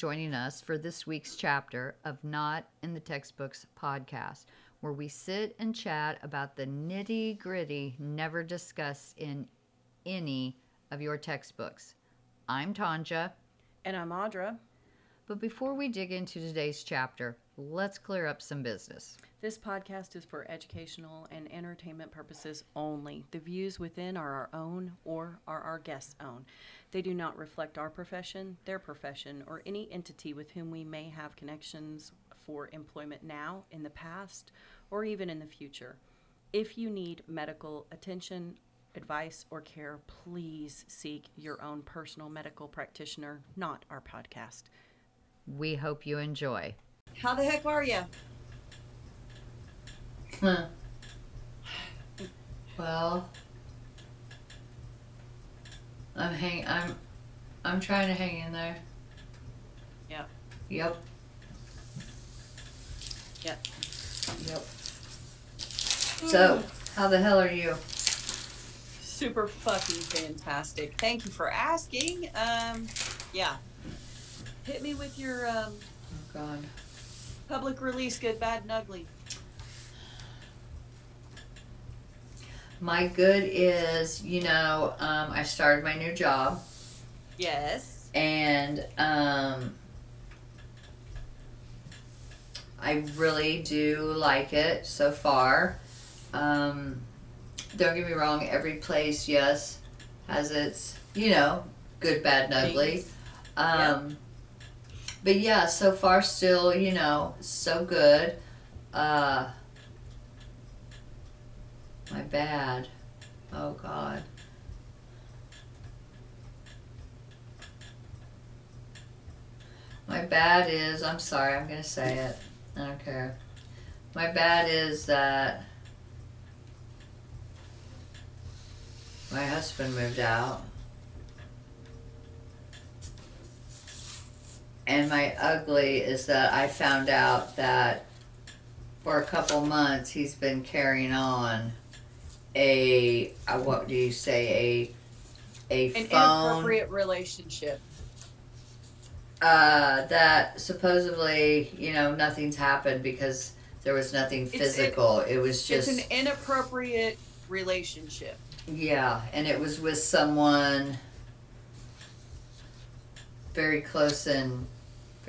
joining 0.00 0.32
us 0.32 0.62
for 0.62 0.78
this 0.78 1.06
week's 1.06 1.36
chapter 1.36 1.94
of 2.06 2.16
Not 2.24 2.64
in 2.82 2.94
the 2.94 3.00
Textbooks 3.00 3.66
podcast, 3.78 4.46
where 4.80 4.94
we 4.94 5.08
sit 5.08 5.54
and 5.58 5.74
chat 5.74 6.18
about 6.22 6.56
the 6.56 6.64
nitty 6.64 7.38
gritty 7.38 7.96
never 7.98 8.42
discussed 8.42 9.18
in 9.18 9.46
any 10.06 10.56
of 10.90 11.02
your 11.02 11.18
textbooks. 11.18 11.96
I'm 12.48 12.72
Tonja. 12.72 13.32
And 13.84 13.94
I'm 13.94 14.08
Audra. 14.08 14.56
But 15.26 15.38
before 15.38 15.74
we 15.74 15.88
dig 15.88 16.12
into 16.12 16.40
today's 16.40 16.82
chapter, 16.82 17.36
let's 17.60 17.98
clear 17.98 18.26
up 18.26 18.40
some 18.40 18.62
business. 18.62 19.16
This 19.40 19.58
podcast 19.58 20.16
is 20.16 20.24
for 20.24 20.50
educational 20.50 21.28
and 21.30 21.52
entertainment 21.52 22.10
purposes 22.10 22.64
only. 22.74 23.24
The 23.30 23.38
views 23.38 23.78
within 23.78 24.16
are 24.16 24.32
our 24.32 24.50
own 24.52 24.92
or 25.04 25.40
are 25.46 25.60
our 25.60 25.78
guests' 25.78 26.16
own. 26.20 26.46
They 26.90 27.02
do 27.02 27.12
not 27.12 27.36
reflect 27.36 27.76
our 27.76 27.90
profession, 27.90 28.56
their 28.64 28.78
profession, 28.78 29.44
or 29.46 29.62
any 29.66 29.90
entity 29.92 30.32
with 30.32 30.50
whom 30.52 30.70
we 30.70 30.84
may 30.84 31.10
have 31.10 31.36
connections 31.36 32.12
for 32.46 32.70
employment 32.72 33.22
now, 33.22 33.64
in 33.70 33.82
the 33.82 33.90
past, 33.90 34.52
or 34.90 35.04
even 35.04 35.28
in 35.28 35.38
the 35.38 35.46
future. 35.46 35.96
If 36.52 36.78
you 36.78 36.90
need 36.90 37.22
medical 37.28 37.86
attention, 37.92 38.56
advice, 38.94 39.44
or 39.50 39.60
care, 39.60 40.00
please 40.06 40.84
seek 40.88 41.26
your 41.36 41.62
own 41.62 41.82
personal 41.82 42.28
medical 42.28 42.66
practitioner, 42.66 43.42
not 43.56 43.84
our 43.90 44.00
podcast. 44.00 44.64
We 45.46 45.74
hope 45.74 46.06
you 46.06 46.18
enjoy. 46.18 46.74
How 47.22 47.34
the 47.34 47.44
heck 47.44 47.66
are 47.66 47.82
you? 47.82 48.00
Huh. 50.40 50.64
Well, 52.78 53.28
I'm 56.16 56.32
hang. 56.32 56.66
I'm. 56.66 56.94
I'm 57.62 57.78
trying 57.78 58.08
to 58.08 58.14
hang 58.14 58.38
in 58.38 58.52
there. 58.52 58.76
Yeah. 60.08 60.24
Yep. 60.70 60.96
Yep. 63.42 63.66
Yep. 64.46 64.66
So, 65.58 66.62
how 66.96 67.08
the 67.08 67.18
hell 67.18 67.38
are 67.38 67.50
you? 67.50 67.74
Super 69.02 69.46
fucking 69.46 69.96
fantastic. 69.96 70.94
Thank 70.98 71.26
you 71.26 71.30
for 71.30 71.52
asking. 71.52 72.30
Um, 72.34 72.86
yeah. 73.34 73.56
Hit 74.64 74.80
me 74.80 74.94
with 74.94 75.18
your 75.18 75.46
um, 75.46 75.74
Oh 76.12 76.38
God. 76.38 76.58
Public 77.50 77.80
release, 77.82 78.16
good, 78.18 78.38
bad, 78.38 78.62
and 78.62 78.70
ugly. 78.70 79.06
My 82.80 83.08
good 83.08 83.42
is, 83.44 84.22
you 84.22 84.42
know, 84.42 84.94
um, 85.00 85.32
I 85.32 85.42
started 85.42 85.84
my 85.84 85.96
new 85.96 86.14
job, 86.14 86.62
Yes. 87.36 88.08
and 88.14 88.86
um, 88.96 89.74
I 92.80 93.04
really 93.16 93.62
do 93.62 94.00
like 94.16 94.52
it 94.52 94.86
so 94.86 95.10
far. 95.10 95.78
Um, 96.32 97.00
don't 97.76 97.96
get 97.96 98.06
me 98.06 98.12
wrong, 98.12 98.48
every 98.48 98.74
place, 98.76 99.28
yes, 99.28 99.80
has 100.28 100.52
its, 100.52 100.96
you 101.14 101.30
know, 101.30 101.64
good, 101.98 102.22
bad, 102.22 102.44
and 102.44 102.54
ugly. 102.54 103.04
Um, 103.56 104.16
But 105.22 105.38
yeah, 105.38 105.66
so 105.66 105.92
far 105.92 106.22
still, 106.22 106.74
you 106.74 106.92
know, 106.92 107.34
so 107.40 107.84
good. 107.84 108.36
Uh, 108.92 109.50
my 112.10 112.22
bad. 112.22 112.88
Oh 113.52 113.72
God. 113.72 114.22
My 120.08 120.22
bad 120.24 120.68
is, 120.70 121.02
I'm 121.02 121.18
sorry, 121.18 121.54
I'm 121.54 121.68
gonna 121.68 121.84
say 121.84 122.18
it. 122.18 122.36
I 122.76 122.86
don't 122.86 123.04
care. 123.04 123.38
My 124.14 124.32
bad 124.32 124.68
is 124.68 125.06
that 125.06 125.64
my 129.30 129.44
husband 129.44 129.94
moved 129.94 130.18
out. 130.18 130.62
And 134.90 135.08
my 135.08 135.36
ugly 135.40 135.98
is 135.98 136.26
that 136.26 136.52
I 136.52 136.66
found 136.66 137.08
out 137.08 137.54
that 137.54 138.06
for 139.04 139.20
a 139.20 139.24
couple 139.24 139.60
months 139.64 140.10
he's 140.10 140.34
been 140.34 140.62
carrying 140.62 141.12
on 141.12 141.70
a, 142.56 143.32
a 143.46 143.60
what 143.60 143.86
do 143.86 143.94
you 143.94 144.10
say 144.10 144.92
a 145.70 145.72
a 145.72 145.86
An 145.94 146.06
phone 146.08 146.46
inappropriate 146.56 146.90
relationship. 146.90 147.80
uh, 149.40 150.06
that 150.06 150.60
supposedly 150.60 151.70
you 151.78 151.92
know 151.92 152.12
nothing's 152.16 152.56
happened 152.56 153.04
because 153.04 153.52
there 153.84 153.94
was 153.94 154.12
nothing 154.12 154.48
It's- 154.48 154.54
it- 154.60 154.74
physical. 154.76 155.20
It, 155.20 155.36
was 155.38 155.68
just 155.68 155.88
it's 155.88 155.98
an 156.04 156.10
inappropriate 156.10 157.16
relationship. 157.48 158.36
Yeah, 158.66 159.22
and 159.32 159.46
it 159.46 159.60
was 159.60 159.78
with 159.78 159.98
someone 160.02 160.98
very 163.54 163.80
close 163.82 164.26
and 164.26 164.66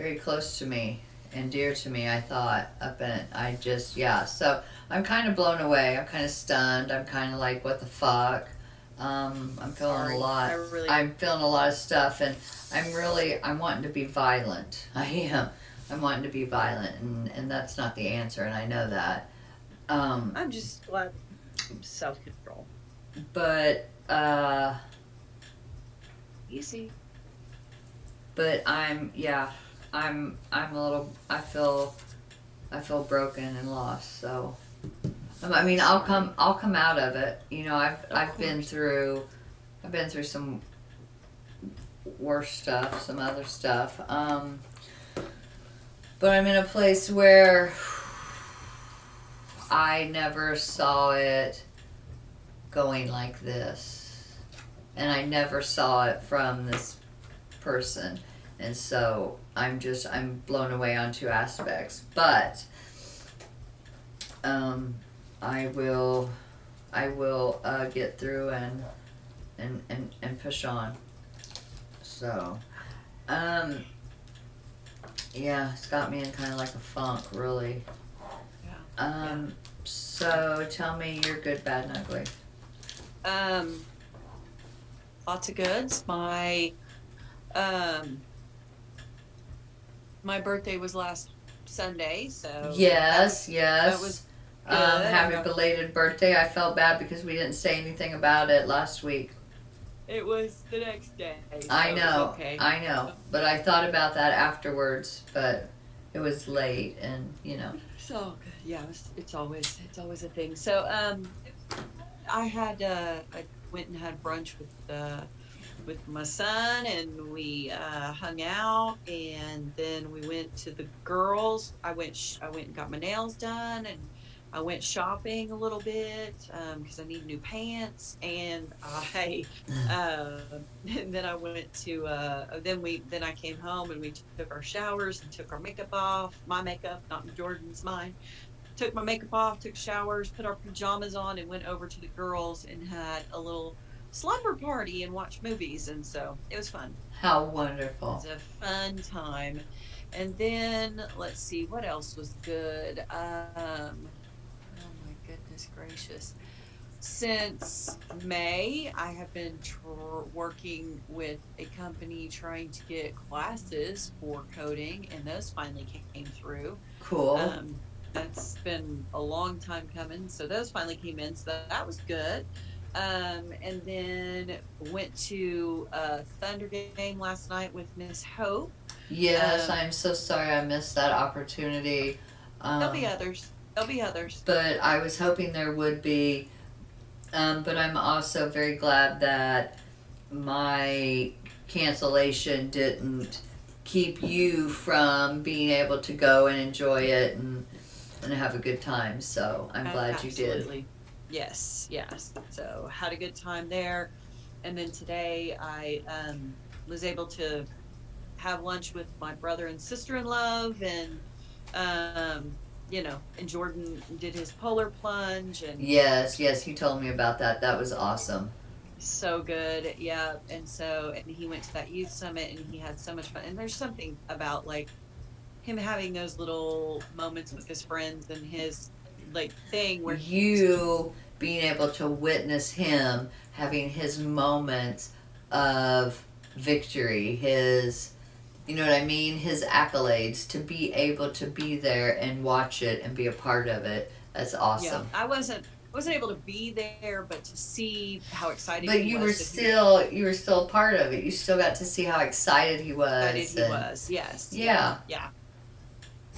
very 0.02 0.16
close 0.16 0.58
to 0.58 0.66
me 0.66 1.00
and 1.34 1.52
dear 1.52 1.74
to 1.76 1.90
me. 1.90 2.10
I 2.10 2.20
thought 2.20 2.70
up 2.82 3.00
in 3.02 3.10
it. 3.10 3.26
I 3.34 3.56
just 3.62 3.96
yeah. 3.96 4.26
So 4.26 4.62
I'm 4.90 5.04
kind 5.04 5.28
of 5.28 5.36
blown 5.36 5.62
away. 5.62 5.98
I'm 5.98 6.06
kind 6.06 6.26
of 6.26 6.32
stunned. 6.32 6.92
I'm 6.92 7.06
kind 7.06 7.34
of 7.34 7.40
like, 7.40 7.64
what 7.64 7.80
the 7.80 7.86
fuck? 7.86 8.48
Um, 8.98 9.58
I'm 9.62 9.72
feeling 9.74 9.96
Sorry. 9.96 10.16
a 10.16 10.18
lot. 10.18 10.50
I 10.50 10.54
really. 10.56 10.90
I'm 10.90 11.14
feeling 11.16 11.42
a 11.42 11.48
lot 11.48 11.70
of 11.70 11.76
stuff, 11.76 12.22
and 12.22 12.36
I'm 12.74 12.92
really 12.94 13.42
I'm 13.44 13.60
wanting 13.60 13.84
to 13.84 13.90
be 13.90 14.06
violent. 14.06 14.88
I 14.96 15.06
am. 15.06 15.50
I'm 15.92 16.02
wanting 16.02 16.24
to 16.24 16.30
be 16.30 16.46
violent, 16.46 17.00
and 17.02 17.32
and 17.32 17.52
that's 17.52 17.78
not 17.78 17.96
the 17.96 18.08
answer, 18.08 18.44
and 18.44 18.56
I 18.56 18.66
know 18.66 18.90
that. 18.90 19.30
Um, 19.88 20.34
I'm 20.36 20.50
just 20.52 20.86
glad. 20.88 21.12
Self 21.82 22.18
control. 22.24 22.66
but 23.34 23.88
uh. 24.10 24.76
You 26.50 26.62
see. 26.62 26.92
but 28.36 28.62
I'm 28.66 29.12
yeah, 29.16 29.52
I'm 29.94 30.38
I'm 30.52 30.75
a 30.75 30.84
little 30.84 31.13
I 31.29 31.40
feel 31.40 31.96
I 32.72 32.79
feel 32.79 33.03
broken 33.03 33.44
and 33.44 33.72
lost. 33.72 34.19
So 34.19 34.56
um, 35.44 35.53
I 35.53 35.63
mean 35.63 35.79
I'll 35.79 36.02
come 36.02 36.34
I'll 36.38 36.53
come 36.53 36.75
out 36.75 36.97
of 36.97 37.16
it. 37.16 37.41
You 37.50 37.66
know 37.66 37.75
I've 37.75 38.06
I've 38.12 38.38
been 38.38 38.62
through 38.62 39.24
I've 39.84 39.91
been 39.91 40.09
through 40.09 40.24
some 40.24 40.62
worse 42.19 42.52
stuff, 42.52 43.02
some 43.02 43.19
other 43.19 43.44
stuff. 43.44 44.00
Um, 44.09 44.59
but 46.19 46.31
I'm 46.31 46.46
in 46.46 46.56
a 46.56 46.63
place 46.63 47.09
where 47.09 47.73
I 49.72 50.06
never 50.06 50.56
saw 50.56 51.12
it 51.12 51.63
going 52.69 53.09
like 53.09 53.40
this. 53.41 54.35
And 54.96 55.09
I 55.09 55.23
never 55.23 55.62
saw 55.62 56.06
it 56.06 56.23
from 56.23 56.66
this 56.66 56.97
person. 57.62 58.19
And 58.59 58.75
so 58.75 59.40
I'm 59.56 59.80
just 59.80 60.08
I'm 60.08 60.42
blown 60.46 60.72
away 60.72 60.96
on 60.96 61.12
two 61.12 61.30
aspects. 61.30 62.04
But 62.16 62.64
um 64.44 64.96
I 65.42 65.68
will 65.68 66.30
I 66.94 67.08
will 67.08 67.62
uh, 67.64 67.86
get 67.86 68.18
through 68.18 68.50
and 68.50 68.84
and, 69.58 69.82
and 69.90 70.09
and 70.22 70.40
push 70.40 70.66
on. 70.66 70.96
So 72.02 72.59
um 73.28 73.84
yeah, 75.34 75.72
it's 75.72 75.88
got 75.88 76.12
me 76.12 76.20
in 76.20 76.32
kind 76.32 76.52
of 76.52 76.58
like 76.58 76.74
a 76.76 76.80
funk, 76.80 77.24
really. 77.34 77.82
Yeah. 78.66 78.72
Um, 78.97 79.54
so 79.84 80.68
tell 80.70 80.97
me 80.97 81.22
your 81.26 81.40
good, 81.40 81.64
bad, 81.64 81.86
and 81.86 81.97
ugly. 81.97 82.24
Um, 83.24 83.86
lots 85.26 85.47
of 85.50 85.56
goods. 85.56 86.04
My 86.08 86.74
um, 87.56 88.20
my 90.23 90.40
birthday 90.40 90.78
was 90.78 90.96
last 90.96 91.29
Sunday, 91.66 92.28
so 92.29 92.72
Yes, 92.76 93.47
yes. 93.50 93.96
that 93.96 94.02
was 94.02 94.23
um, 94.68 94.78
good. 95.02 95.08
happy 95.08 95.44
belated 95.50 95.94
birthday. 95.94 96.35
I 96.40 96.47
felt 96.47 96.76
bad 96.76 97.00
because 97.00 97.23
we 97.23 97.34
didn't 97.34 97.53
say 97.53 97.79
anything 97.79 98.14
about 98.14 98.50
it 98.50 98.68
last 98.68 99.03
week. 99.03 99.32
it 100.08 100.26
was 100.26 100.64
the 100.72 100.79
next 100.79 101.18
day. 101.18 101.35
so 101.62 101.68
I 101.70 101.94
know, 101.94 102.32
okay. 102.34 102.58
I 102.59 102.79
know, 102.84 103.14
but 103.32 103.44
I 103.46 103.58
thought 103.58 103.88
about 103.88 104.14
that 104.16 104.34
afterwards. 104.34 105.23
But 105.34 105.70
it 106.14 106.20
was 106.20 106.47
late, 106.47 106.97
and 107.02 107.34
you 107.44 107.58
know. 107.58 107.73
So 107.97 108.34
good. 108.44 108.53
Yeah, 108.66 108.82
it's, 108.90 109.09
it's 109.16 109.34
always 109.34 109.79
it's 109.85 109.97
always 109.97 110.23
a 110.23 110.29
thing. 110.29 110.56
So 110.56 110.85
um, 110.90 111.23
I 112.29 112.46
had 112.46 112.82
uh, 112.82 113.16
I 113.34 113.44
went 113.72 113.88
and 113.88 113.96
had 113.97 114.22
brunch 114.22 114.56
with 114.59 114.73
uh, 114.90 115.22
with 115.86 116.08
my 116.08 116.24
son, 116.24 116.86
and 116.86 117.10
we 117.30 117.72
uh, 117.72 118.14
hung 118.14 118.42
out, 118.42 118.98
and 119.08 119.74
then 119.76 120.12
we 120.12 120.22
went 120.22 120.56
to 120.58 120.74
the 120.74 120.90
girls. 121.04 121.74
I 121.84 121.94
went 121.94 122.16
sh- 122.16 122.38
I 122.42 122.50
went 122.50 122.68
and 122.68 122.76
got 122.76 122.92
my 122.92 123.00
nails 123.00 123.38
done, 123.38 123.86
and 123.86 124.10
I 124.54 124.62
went 124.62 124.84
shopping 124.84 125.52
a 125.52 125.56
little 125.56 125.82
bit 125.82 126.36
because 126.48 127.00
I 127.00 127.06
need 127.06 127.26
new 127.26 127.40
pants, 127.40 128.18
and 128.22 128.74
I 128.84 129.44
uh, 129.90 130.42
and 130.88 131.14
then 131.14 131.26
I 131.26 131.36
went 131.36 131.74
to 131.84 132.06
uh, 132.08 132.60
then 132.64 132.82
we 132.82 133.04
then 133.08 133.24
I 133.24 133.34
came 133.34 133.60
home 133.60 133.92
and 133.92 134.02
we 134.02 134.14
took 134.38 134.54
our 134.54 134.62
showers 134.62 135.22
and 135.24 135.32
took 135.32 135.52
our 135.52 135.60
makeup 135.60 135.90
off. 135.94 136.42
My 136.46 136.62
makeup, 136.62 137.04
not 137.10 137.32
Jordan's, 137.34 137.84
mine. 137.84 138.16
Took 138.78 138.94
my 138.94 139.04
makeup 139.04 139.30
off, 139.34 139.60
took 139.60 139.76
showers, 139.76 140.32
put 140.32 140.46
our 140.46 140.56
pajamas 140.56 141.16
on, 141.16 141.38
and 141.38 141.48
went 141.50 141.66
over 141.66 141.88
to 141.88 142.00
the 142.02 142.08
girls 142.08 142.66
and 142.66 142.88
had 142.88 143.26
a 143.32 143.40
little 143.40 143.78
slumber 144.11 144.55
party 144.55 145.03
and 145.03 145.11
watch 145.11 145.41
movies. 145.41 145.87
And 145.87 146.05
so 146.05 146.37
it 146.49 146.58
was 146.58 146.69
fun. 146.69 146.93
How 147.19 147.46
wonderful. 147.46 148.22
It 148.23 148.28
was 148.28 148.37
a 148.37 148.66
fun 148.66 148.97
time. 148.97 149.61
And 150.13 150.37
then 150.37 151.03
let's 151.17 151.40
see 151.40 151.66
what 151.66 151.85
else 151.85 152.17
was 152.17 152.35
good. 152.41 152.99
Um, 153.09 153.97
oh 154.78 154.91
my 155.05 155.13
goodness 155.25 155.69
gracious! 155.75 156.35
Since 156.99 157.97
May, 158.25 158.91
I 158.93 159.11
have 159.13 159.34
been 159.34 159.58
tr- 159.63 160.28
working 160.34 161.02
with 161.08 161.40
a 161.58 161.66
company 161.78 162.28
trying 162.28 162.69
to 162.72 162.84
get 162.87 163.16
classes 163.16 164.11
for 164.19 164.43
coding, 164.53 165.08
and 165.16 165.23
those 165.23 165.49
finally 165.49 165.87
came 166.13 166.25
through. 166.25 166.78
Cool. 166.99 167.37
Um, 167.37 167.73
that's 168.13 168.58
been 168.66 169.05
a 169.13 169.22
long 169.22 169.59
time 169.59 169.87
coming, 169.96 170.28
so 170.28 170.46
those 170.46 170.69
finally 170.69 170.97
came 170.97 171.19
in, 171.19 171.35
so 171.35 171.52
that, 171.52 171.69
that 171.69 171.87
was 171.87 172.02
good. 172.02 172.46
Um, 172.93 173.53
and 173.61 173.82
then 173.85 174.58
went 174.91 175.16
to 175.28 175.88
a 175.93 176.23
Thunder 176.41 176.67
game 176.67 177.20
last 177.20 177.49
night 177.49 177.73
with 177.73 177.88
Miss 177.96 178.22
Hope. 178.23 178.72
yes, 179.09 179.70
um, 179.70 179.78
I'm 179.78 179.91
so 179.93 180.14
sorry 180.14 180.49
I 180.49 180.64
missed 180.66 180.96
that 180.96 181.11
opportunity. 181.11 182.20
Um, 182.59 182.79
There'll 182.79 182.93
be 182.93 183.05
others. 183.05 183.49
There'll 183.76 183.88
be 183.88 184.02
others. 184.02 184.43
but 184.46 184.79
I 184.82 184.97
was 185.02 185.17
hoping 185.17 185.53
there 185.53 185.72
would 185.73 186.02
be. 186.02 186.49
Um, 187.34 187.64
but 187.64 187.78
I'm 187.78 187.96
also 187.96 188.49
very 188.49 188.76
glad 188.76 189.22
that 189.22 189.79
my 190.32 191.32
cancellation 191.70 192.70
didn't 192.70 193.40
keep 193.85 194.22
you 194.22 194.67
from 194.70 195.41
being 195.41 195.70
able 195.70 195.99
to 196.02 196.14
go 196.14 196.47
and 196.47 196.59
enjoy 196.59 197.03
it 197.03 197.37
and 197.37 197.66
and 198.23 198.34
have 198.34 198.53
a 198.53 198.59
good 198.59 198.82
time. 198.82 199.22
So 199.22 199.72
I'm 199.73 199.91
glad 199.91 200.23
you 200.23 200.32
did. 200.32 200.85
Yes, 201.32 201.88
yes. 201.90 202.34
So 202.50 202.90
had 202.92 203.14
a 203.14 203.18
good 203.18 203.36
time 203.36 203.70
there, 203.70 204.14
and 204.64 204.78
then 204.78 204.92
today 204.92 205.56
I 205.60 206.04
um, 206.08 206.56
was 206.88 207.04
able 207.04 207.28
to 207.30 207.68
have 208.38 208.62
lunch 208.64 208.94
with 208.94 209.14
my 209.22 209.36
brother 209.36 209.68
and 209.68 209.82
sister 209.82 210.18
in 210.18 210.26
love, 210.26 210.82
and 210.82 211.22
um, 211.74 212.58
you 212.90 213.04
know, 213.04 213.24
and 213.38 213.50
Jordan 213.50 214.04
did 214.18 214.36
his 214.36 214.54
polar 214.54 214.92
plunge, 214.92 215.64
and 215.64 215.80
Yes, 215.80 216.40
yes, 216.40 216.64
he 216.64 216.74
told 216.74 217.02
me 217.02 217.10
about 217.10 217.40
that. 217.40 217.60
That 217.62 217.78
was 217.78 217.92
awesome. 217.92 218.54
so 218.98 219.42
good 219.42 219.96
yeah 219.98 220.36
and 220.50 220.68
so 220.70 221.12
and 221.16 221.26
he 221.30 221.48
went 221.48 221.64
to 221.64 221.74
that 221.74 221.90
youth 221.90 222.10
summit 222.12 222.52
and 222.52 222.66
he 222.72 222.78
had 222.78 223.00
so 223.00 223.16
much 223.16 223.32
fun 223.32 223.44
and 223.44 223.58
there's 223.58 223.76
something 223.76 224.18
about 224.30 224.68
like 224.68 224.92
him 225.62 225.78
having 225.78 226.14
those 226.14 226.38
little 226.40 227.08
moments 227.14 227.54
with 227.54 227.68
his 227.68 227.84
friends 227.84 228.30
and 228.30 228.46
his 228.46 228.92
like 229.34 229.52
thing 229.70 230.04
where 230.04 230.16
you 230.16 231.14
being 231.40 231.62
able 231.64 231.90
to 231.90 232.08
witness 232.08 232.72
him 232.72 233.30
having 233.54 233.90
his 233.90 234.20
moments 234.20 235.12
of 235.52 236.24
victory, 236.56 237.36
his, 237.36 238.12
you 238.68 238.76
know 238.76 238.86
what 238.86 238.94
I 238.94 239.04
mean, 239.06 239.38
his 239.38 239.64
accolades, 239.64 240.48
to 240.50 240.60
be 240.60 240.94
able 240.94 241.32
to 241.32 241.48
be 241.48 241.78
there 241.78 242.18
and 242.22 242.44
watch 242.44 242.82
it 242.82 243.04
and 243.04 243.16
be 243.16 243.28
a 243.28 243.32
part 243.32 243.68
of 243.68 243.86
it. 243.86 244.12
That's 244.34 244.54
awesome. 244.54 245.08
yeah 245.12 245.22
i 245.24 245.26
wasn't 245.26 245.66
wasn't 245.94 246.16
able 246.16 246.30
to 246.30 246.36
be 246.36 246.72
there 246.72 247.26
but 247.28 247.44
to 247.44 247.58
see 247.58 248.22
how 248.32 248.50
excited 248.50 248.88
But 248.88 249.02
he 249.02 249.10
you 249.10 249.20
was 249.20 249.26
were 249.28 249.34
still 249.34 250.10
you 250.10 250.24
were 250.24 250.32
still 250.34 250.66
a 250.66 250.70
part 250.70 250.96
of 250.96 251.12
it. 251.12 251.26
You 251.26 251.32
still 251.32 251.58
got 251.58 251.76
to 251.76 251.86
see 251.86 252.06
how 252.06 252.22
excited 252.22 252.80
he 252.80 252.94
was. 252.94 253.36
excited 253.36 253.66
he 253.66 253.70
was 253.72 254.10
yes 254.10 254.50
Yeah. 254.54 255.00
yeah 255.10 255.28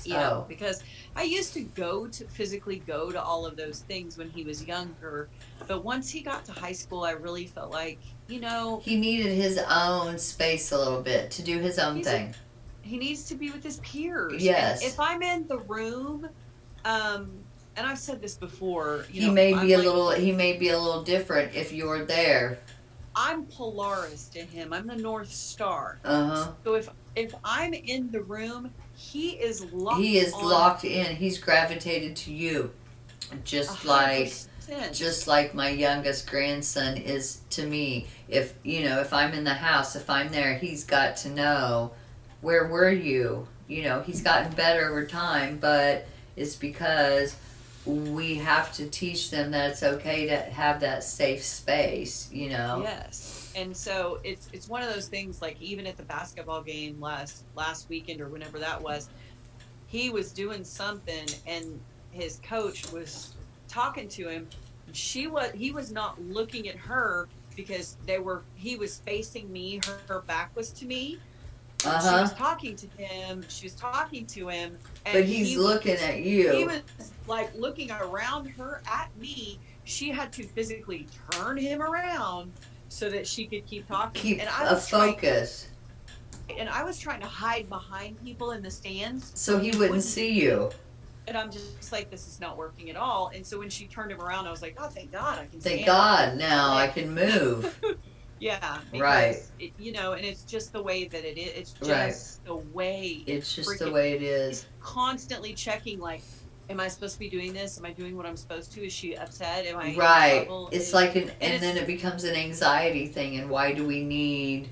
So, 0.04 0.10
Yeah, 0.10 0.44
because 0.48 0.84
I 1.16 1.24
used 1.24 1.54
to 1.54 1.62
go 1.62 2.08
to 2.08 2.26
physically 2.28 2.80
go 2.86 3.12
to 3.12 3.22
all 3.22 3.46
of 3.46 3.56
those 3.56 3.80
things 3.82 4.18
when 4.18 4.30
he 4.30 4.44
was 4.44 4.66
younger, 4.66 5.30
but 5.68 5.84
once 5.84 6.10
he 6.10 6.22
got 6.22 6.44
to 6.46 6.52
high 6.52 6.74
school, 6.74 7.04
I 7.04 7.12
really 7.12 7.48
felt 7.48 7.72
like 7.72 8.00
you 8.28 8.40
know 8.42 8.82
he 8.84 8.96
needed 8.98 9.34
his 9.34 9.58
own 9.70 10.18
space 10.18 10.72
a 10.72 10.78
little 10.78 11.02
bit 11.02 11.32
to 11.32 11.42
do 11.42 11.60
his 11.60 11.80
own 11.80 11.98
He's 11.98 12.08
a- 12.08 12.12
thing. 12.12 12.36
he 12.82 12.98
needs 12.98 13.24
to 13.26 13.36
be 13.36 13.50
with 13.52 13.64
his 13.64 13.80
peers. 13.80 14.34
And 14.34 14.42
Yes. 14.42 14.84
if 14.84 15.00
I'm 15.00 15.22
in 15.22 15.48
the 15.48 15.60
room, 15.60 16.28
um, 16.86 17.32
and 17.78 17.88
I've 17.88 18.00
said 18.00 18.22
this 18.22 18.36
before, 18.36 19.06
you 19.12 19.22
he 19.22 19.28
know, 19.28 19.34
may 19.34 19.54
I'm 19.54 19.66
be 19.66 19.74
a 19.74 19.78
little 19.78 20.12
he 20.12 20.32
may 20.32 20.58
be 20.58 20.70
a 20.70 20.80
little 20.80 21.04
different 21.04 21.56
if 21.56 21.72
you're 21.72 22.04
there. 22.06 22.60
I'm 23.16 23.46
Polaris 23.46 24.28
to 24.30 24.40
him. 24.44 24.74
I'm 24.74 24.88
the 24.88 24.96
North 24.96 25.32
Star. 25.32 26.00
Uh-huh. 26.04 26.52
So 26.64 26.74
if 26.76 26.90
if 27.16 27.34
I'm 27.44 27.74
in 27.74 28.10
the 28.12 28.22
room, 28.24 28.72
he 28.96 29.32
is 29.32 29.66
locked. 29.72 30.02
he 30.02 30.18
is 30.18 30.34
on 30.34 30.50
locked 30.50 30.86
in. 30.86 31.16
He's 31.16 31.38
gravitated 31.38 32.16
to 32.18 32.34
you, 32.34 32.72
just 33.44 33.70
hundred 33.70 33.90
like 33.90 34.34
just 34.92 35.28
like 35.28 35.54
my 35.54 35.70
youngest 35.70 36.30
grandson 36.30 36.98
is 36.98 37.42
to 37.52 37.66
me. 37.66 38.08
If 38.28 38.54
you 38.64 38.86
know, 38.86 39.00
if 39.00 39.14
I'm 39.14 39.34
in 39.34 39.44
the 39.44 39.54
house, 39.54 39.96
if 39.96 40.10
I'm 40.10 40.30
there, 40.30 40.56
he's 40.56 40.84
got 40.84 41.18
to 41.18 41.30
know 41.30 41.92
where 42.42 42.68
were 42.68 42.92
you. 42.92 43.48
You 43.68 43.84
know, 43.84 44.02
he's 44.02 44.22
gotten 44.22 44.54
better 44.54 44.90
over 44.90 45.06
time, 45.06 45.58
but 45.60 46.06
it's 46.36 46.56
because 46.56 47.36
we 47.86 48.36
have 48.36 48.74
to 48.74 48.88
teach 48.88 49.32
them 49.32 49.52
that 49.52 49.72
it's 49.72 49.84
okay 49.84 50.28
to 50.28 50.38
have 50.38 50.80
that 50.82 51.04
safe 51.04 51.44
space. 51.44 52.30
You 52.32 52.50
know. 52.50 52.82
Yes. 52.84 53.33
And 53.56 53.76
so 53.76 54.20
it's 54.24 54.50
it's 54.54 54.68
one 54.68 54.82
of 54.82 54.94
those 54.94 55.08
things 55.08 55.42
like 55.42 55.62
even 55.62 55.86
at 55.86 55.98
the 55.98 56.04
basketball 56.04 56.62
game 56.62 57.00
last 57.00 57.44
last 57.56 57.88
weekend 57.90 58.20
or 58.22 58.28
whenever 58.28 58.58
that 58.60 58.82
was, 58.82 59.10
he 59.88 60.10
was 60.10 60.32
doing 60.32 60.64
something 60.64 61.28
and 61.46 61.80
his 62.12 62.40
coach 62.44 62.92
was 62.92 63.34
talking 63.68 64.08
to 64.10 64.28
him. 64.28 64.48
She 64.92 65.28
was 65.28 65.52
he 65.54 65.72
was 65.72 65.92
not 65.92 66.22
looking 66.22 66.68
at 66.68 66.76
her 66.76 67.28
because 67.56 67.98
they 68.06 68.18
were 68.20 68.42
he 68.56 68.76
was 68.76 68.98
facing 69.00 69.52
me, 69.52 69.80
her, 69.86 69.98
her 70.08 70.22
back 70.22 70.56
was 70.56 70.72
to 70.72 70.86
me. 70.86 71.20
uh-huh. 71.86 72.00
She 72.18 72.22
was 72.22 72.34
talking 72.34 72.76
to 72.76 72.88
him. 72.98 73.46
She 73.50 73.66
was 73.68 73.76
talking 73.76 74.26
to 74.28 74.48
him, 74.48 74.78
and 75.06 75.14
But 75.14 75.26
he's 75.26 75.50
he 75.50 75.58
looking 75.58 75.92
was- 75.94 76.02
at 76.02 76.16
He 76.16 76.42
you. 76.42 76.66
was 76.66 77.12
like 77.28 77.54
looking 77.56 77.92
around 77.92 78.48
her 78.48 78.82
at 78.92 79.16
me. 79.20 79.60
She 79.86 80.10
had 80.10 80.32
to 80.34 80.44
physically 80.44 81.06
turn 81.32 81.58
him 81.58 81.82
around 81.84 82.52
so 82.94 83.10
that 83.10 83.26
she 83.26 83.48
could 83.48 83.66
keep 83.66 83.88
talking. 83.88 84.22
Keep 84.22 84.40
and 84.42 84.50
I 84.50 84.68
a 84.68 84.76
was 84.76 84.88
trying, 84.88 85.14
focus, 85.14 85.68
and 86.58 86.70
I 86.70 86.84
was 86.84 87.00
trying 87.00 87.22
to 87.22 87.28
hide 87.28 87.68
behind 87.68 88.24
people 88.24 88.52
in 88.52 88.62
the 88.62 88.72
stands, 88.72 89.32
so 89.34 89.58
he 89.60 89.76
wouldn't 89.78 90.04
see 90.04 90.32
you. 90.32 90.70
And 91.28 91.38
I'm 91.38 91.50
just 91.52 91.92
like, 91.92 92.12
this 92.12 92.28
is 92.28 92.42
not 92.42 92.58
working 92.58 92.90
at 92.90 92.98
all. 92.98 93.32
And 93.34 93.46
so 93.46 93.58
when 93.58 93.70
she 93.70 93.88
turned 93.88 94.12
him 94.12 94.22
around, 94.22 94.46
I 94.46 94.52
was 94.52 94.62
like, 94.62 94.76
oh, 94.78 94.90
thank 94.90 95.12
God, 95.12 95.40
I 95.40 95.46
can. 95.46 95.62
Thank. 95.62 95.86
God, 95.86 96.38
now 96.38 96.74
I 96.74 96.88
can 96.88 97.14
move. 97.14 97.80
Yeah, 98.40 98.80
Right. 98.94 99.42
It, 99.58 99.72
you 99.80 99.94
know, 99.94 100.14
and 100.14 100.26
it's 100.26 100.44
just 100.44 100.74
the 100.74 100.84
way 100.84 101.08
that 101.08 101.24
it 101.24 101.38
is. 101.40 101.52
It's 101.56 101.72
just 101.72 102.40
Right. 102.40 102.46
the 102.46 102.56
way 102.74 103.24
It's 103.26 103.56
just 103.56 103.80
the 103.80 103.90
way 103.90 104.12
it 104.14 104.22
is 104.22 104.66
constantly 104.82 105.54
checking 105.54 105.98
like 105.98 106.24
am 106.70 106.80
i 106.80 106.88
supposed 106.88 107.14
to 107.14 107.20
be 107.20 107.30
doing 107.30 107.54
this 107.54 107.78
am 107.78 107.86
i 107.86 107.92
doing 107.92 108.16
what 108.16 108.26
i'm 108.26 108.38
supposed 108.38 108.72
to 108.72 108.86
is 108.86 108.94
she 108.94 109.16
upset 109.16 109.66
am 109.66 109.78
i 109.78 109.88
in 109.88 109.98
Right. 109.98 110.48
It's 110.72 110.94
like 110.94 111.16
an, 111.16 111.24
and 111.42 111.54
it's- 111.56 111.62
then 111.62 111.78
it 111.78 111.86
becomes 111.88 112.24
an 112.24 112.36
anxiety 112.36 113.08
thing. 113.08 113.38
And 113.38 113.50
why 113.50 113.74
do 113.74 113.86
we 113.86 114.04
need? 114.04 114.70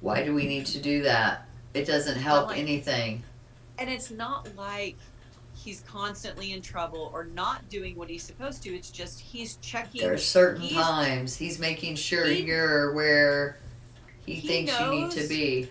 Why 0.00 0.22
do 0.22 0.34
we 0.34 0.46
need 0.46 0.66
to 0.66 0.80
do 0.80 1.02
that? 1.04 1.46
It 1.72 1.86
doesn't 1.86 2.16
help 2.18 2.48
like- 2.48 2.58
anything. 2.58 3.22
and 3.78 3.88
it's 3.90 4.10
not 4.10 4.48
like 4.56 4.96
he's 5.56 5.80
constantly 5.88 6.52
in 6.52 6.60
trouble 6.60 7.10
or 7.14 7.24
not 7.24 7.68
doing 7.70 7.96
what 7.96 8.08
he's 8.08 8.22
supposed 8.22 8.62
to 8.64 8.74
it's 8.74 8.90
just 8.90 9.18
he's 9.20 9.56
checking 9.56 10.00
There 10.02 10.12
are 10.12 10.18
certain 10.18 10.62
he's- 10.62 10.84
times 10.84 11.36
he's 11.36 11.58
making 11.58 11.96
sure 11.96 12.26
he- 12.26 12.42
you're 12.42 12.92
where 12.92 13.56
he, 14.26 14.34
he 14.34 14.46
thinks 14.48 14.78
you 14.78 14.90
need 14.90 15.10
to 15.12 15.26
be. 15.26 15.68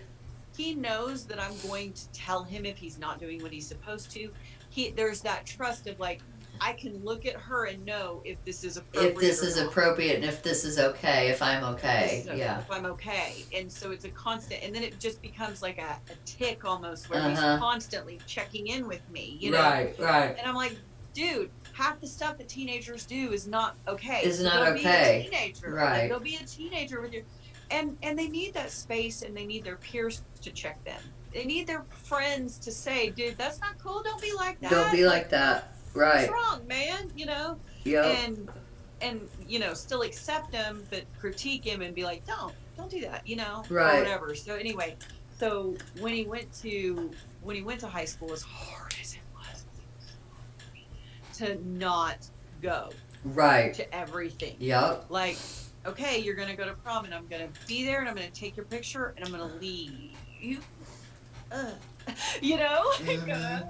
he 0.56 0.74
knows 0.74 1.24
that 1.26 1.38
i'm 1.40 1.54
going 1.68 1.92
to 1.92 2.08
tell 2.12 2.42
him 2.44 2.64
if 2.66 2.76
he's 2.76 2.98
not 2.98 3.20
doing 3.20 3.40
what 3.42 3.52
he's 3.52 3.66
supposed 3.66 4.10
to 4.12 4.30
he 4.74 4.90
there's 4.90 5.20
that 5.20 5.46
trust 5.46 5.86
of 5.86 5.98
like 6.00 6.20
i 6.60 6.72
can 6.72 7.02
look 7.04 7.26
at 7.26 7.34
her 7.36 7.66
and 7.66 7.84
know 7.84 8.20
if 8.24 8.42
this 8.44 8.64
is 8.64 8.76
appropriate 8.76 9.12
If 9.14 9.18
this 9.20 9.42
is 9.42 9.56
not. 9.56 9.66
appropriate 9.66 10.16
and 10.16 10.24
if 10.24 10.42
this 10.42 10.64
is 10.64 10.78
okay, 10.78 11.28
if 11.28 11.40
I'm 11.42 11.62
okay, 11.74 12.24
is- 12.28 12.38
yeah. 12.38 12.58
if 12.60 12.70
I'm 12.70 12.86
okay. 12.86 13.44
And 13.54 13.70
so 13.70 13.90
it's 13.90 14.04
a 14.04 14.08
constant, 14.10 14.62
and 14.62 14.72
then 14.74 14.82
it 14.84 14.98
just 15.00 15.20
becomes 15.20 15.62
like 15.62 15.78
a, 15.78 15.98
a 16.12 16.14
tick 16.24 16.64
almost 16.64 17.10
where 17.10 17.20
Uh-huh. 17.20 17.30
he's 17.30 17.60
constantly 17.60 18.20
checking 18.26 18.68
in 18.68 18.86
with 18.86 19.02
me, 19.10 19.36
you 19.40 19.50
know? 19.50 19.58
Right, 19.58 19.94
right. 19.98 20.36
And 20.38 20.46
I'm 20.46 20.54
like, 20.54 20.76
dude, 21.12 21.50
half 21.72 22.00
the 22.00 22.06
stuff 22.06 22.38
that 22.38 22.48
teenagers 22.48 23.04
do 23.04 23.32
is 23.32 23.48
not 23.48 23.74
okay. 23.88 24.20
Is 24.24 24.38
So 24.38 24.44
not 24.44 24.68
okay. 24.68 25.28
Be 25.28 25.36
a 25.36 25.38
teenager. 25.40 25.70
Right. 25.74 26.02
Like, 26.02 26.10
go 26.10 26.18
be 26.20 26.36
a 26.36 26.46
teenager 26.46 27.00
with 27.00 27.12
your, 27.12 27.24
and 27.72 27.96
and 28.02 28.16
they 28.16 28.28
need 28.28 28.54
that 28.54 28.70
space, 28.70 29.22
and 29.22 29.36
they 29.36 29.44
need 29.44 29.64
their 29.64 29.76
peers 29.76 30.22
to 30.42 30.50
check 30.52 30.82
them. 30.84 31.02
They 31.34 31.44
need 31.44 31.66
their 31.66 31.84
friends 32.04 32.58
to 32.60 32.70
say, 32.70 33.10
dude, 33.10 33.36
that's 33.36 33.60
not 33.60 33.76
cool. 33.82 34.02
Don't 34.04 34.22
be 34.22 34.32
like 34.32 34.60
that. 34.60 34.70
Don't 34.70 34.92
be 34.92 35.04
like 35.04 35.28
that. 35.30 35.74
Right. 35.92 36.30
What's 36.30 36.32
wrong, 36.32 36.66
man? 36.66 37.10
You 37.16 37.26
know, 37.26 37.58
Yep. 37.84 38.04
and 38.04 38.48
and 39.00 39.28
you 39.48 39.58
know, 39.58 39.74
still 39.74 40.02
accept 40.02 40.54
him, 40.54 40.84
but 40.90 41.02
critique 41.18 41.64
him 41.64 41.82
and 41.82 41.94
be 41.94 42.04
like, 42.04 42.24
don't, 42.24 42.54
don't 42.76 42.88
do 42.90 43.00
that, 43.02 43.26
you 43.26 43.36
know, 43.36 43.64
Right. 43.68 43.96
or 43.96 43.98
whatever. 43.98 44.34
So 44.34 44.54
anyway, 44.54 44.96
so 45.38 45.76
when 46.00 46.12
he 46.14 46.24
went 46.24 46.52
to 46.62 47.10
when 47.42 47.56
he 47.56 47.62
went 47.62 47.80
to 47.80 47.88
high 47.88 48.04
school, 48.06 48.32
as 48.32 48.42
hard 48.42 48.94
as 49.02 49.14
it 49.14 49.20
was, 49.34 49.64
to 51.38 51.60
not 51.68 52.28
go 52.62 52.90
right. 53.24 53.74
to 53.74 53.94
everything. 53.94 54.56
Yep. 54.60 55.06
Like, 55.10 55.36
okay, 55.84 56.20
you're 56.20 56.36
gonna 56.36 56.56
go 56.56 56.64
to 56.64 56.74
prom, 56.74 57.04
and 57.04 57.12
I'm 57.12 57.26
gonna 57.26 57.48
be 57.66 57.84
there, 57.84 57.98
and 58.00 58.08
I'm 58.08 58.14
gonna 58.14 58.30
take 58.30 58.56
your 58.56 58.66
picture, 58.66 59.14
and 59.16 59.24
I'm 59.26 59.32
gonna 59.32 59.52
leave 59.60 60.12
you. 60.40 60.60
Uh, 61.54 61.70
you 62.42 62.56
know, 62.56 62.82
like, 63.06 63.28
uh, 63.30 63.62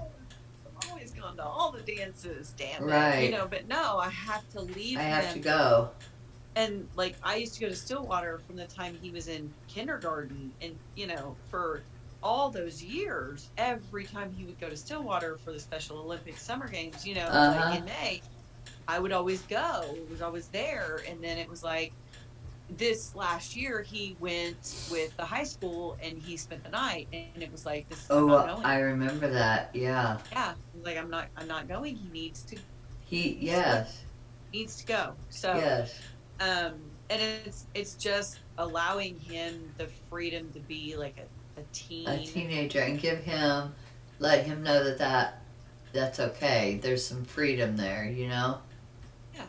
I've 0.65 0.89
always 0.89 1.11
gone 1.11 1.37
to 1.37 1.43
all 1.43 1.71
the 1.71 1.81
dances, 1.81 2.53
damn 2.57 2.83
it. 2.83 2.91
Right. 2.91 3.19
You 3.25 3.31
know, 3.31 3.47
but 3.47 3.67
no, 3.67 3.97
I 3.97 4.09
have 4.09 4.47
to 4.49 4.61
leave 4.61 4.97
I 4.99 5.03
him. 5.03 5.11
have 5.23 5.33
to 5.33 5.39
go. 5.39 5.89
And 6.57 6.87
like, 6.95 7.15
I 7.23 7.35
used 7.35 7.53
to 7.55 7.61
go 7.61 7.69
to 7.69 7.75
Stillwater 7.75 8.39
from 8.39 8.55
the 8.55 8.65
time 8.65 8.97
he 9.01 9.11
was 9.11 9.27
in 9.27 9.53
kindergarten, 9.67 10.51
and 10.61 10.75
you 10.95 11.07
know, 11.07 11.35
for 11.49 11.81
all 12.23 12.49
those 12.49 12.81
years, 12.81 13.51
every 13.57 14.05
time 14.05 14.31
he 14.31 14.45
would 14.45 14.59
go 14.59 14.69
to 14.69 14.75
Stillwater 14.75 15.37
for 15.37 15.51
the 15.51 15.59
Special 15.59 15.99
Olympic 15.99 16.37
Summer 16.37 16.67
Games, 16.67 17.05
you 17.05 17.13
know, 17.13 17.27
Uh-huh. 17.27 17.69
like 17.69 17.79
in 17.79 17.85
May, 17.85 18.21
I 18.87 18.99
would 18.99 19.11
always 19.11 19.41
go. 19.43 19.93
It 19.95 20.09
was 20.09 20.21
always 20.21 20.47
there. 20.47 21.01
And 21.07 21.23
then 21.23 21.37
it 21.37 21.47
was 21.49 21.63
like 21.63 21.93
this 22.69 23.13
last 23.15 23.55
year 23.55 23.81
he 23.83 24.15
went 24.19 24.75
with 24.89 25.15
the 25.17 25.25
high 25.25 25.43
school 25.43 25.95
and 26.01 26.17
he 26.17 26.35
spent 26.35 26.63
the 26.63 26.69
night 26.71 27.07
and 27.13 27.41
it 27.43 27.51
was 27.51 27.65
like 27.65 27.87
this 27.89 27.99
is 27.99 28.07
Oh, 28.09 28.25
not 28.25 28.47
going. 28.47 28.65
I 28.65 28.79
remember 28.79 29.29
that. 29.29 29.69
Yeah. 29.73 30.17
yeah. 30.31 30.53
Like 30.83 30.97
I'm 30.97 31.09
not 31.09 31.27
I'm 31.37 31.47
not 31.47 31.67
going. 31.67 31.95
He 31.95 32.09
needs 32.09 32.41
to 32.43 32.57
He. 33.05 33.37
Yes. 33.39 34.01
needs 34.53 34.77
to 34.77 34.85
go. 34.85 35.13
So 35.29 35.55
Yes. 35.55 35.99
um 36.39 36.73
and 37.09 37.21
it's 37.21 37.67
it's 37.75 37.93
just 37.95 38.39
allowing 38.57 39.19
him 39.19 39.71
the 39.77 39.87
freedom 40.09 40.51
to 40.53 40.59
be 40.59 40.95
like 40.97 41.17
a, 41.19 41.61
a 41.61 41.63
teen. 41.71 42.07
A 42.09 42.25
teenager 42.25 42.79
and 42.79 42.99
give 42.99 43.19
him, 43.19 43.75
let 44.19 44.43
him 44.45 44.63
know 44.63 44.83
that 44.83 44.97
that 44.97 45.41
that's 45.93 46.19
okay. 46.19 46.79
There's 46.81 47.05
some 47.05 47.23
freedom 47.25 47.77
there. 47.77 48.05
You 48.05 48.27
know. 48.27 48.57
Yeah. 49.35 49.43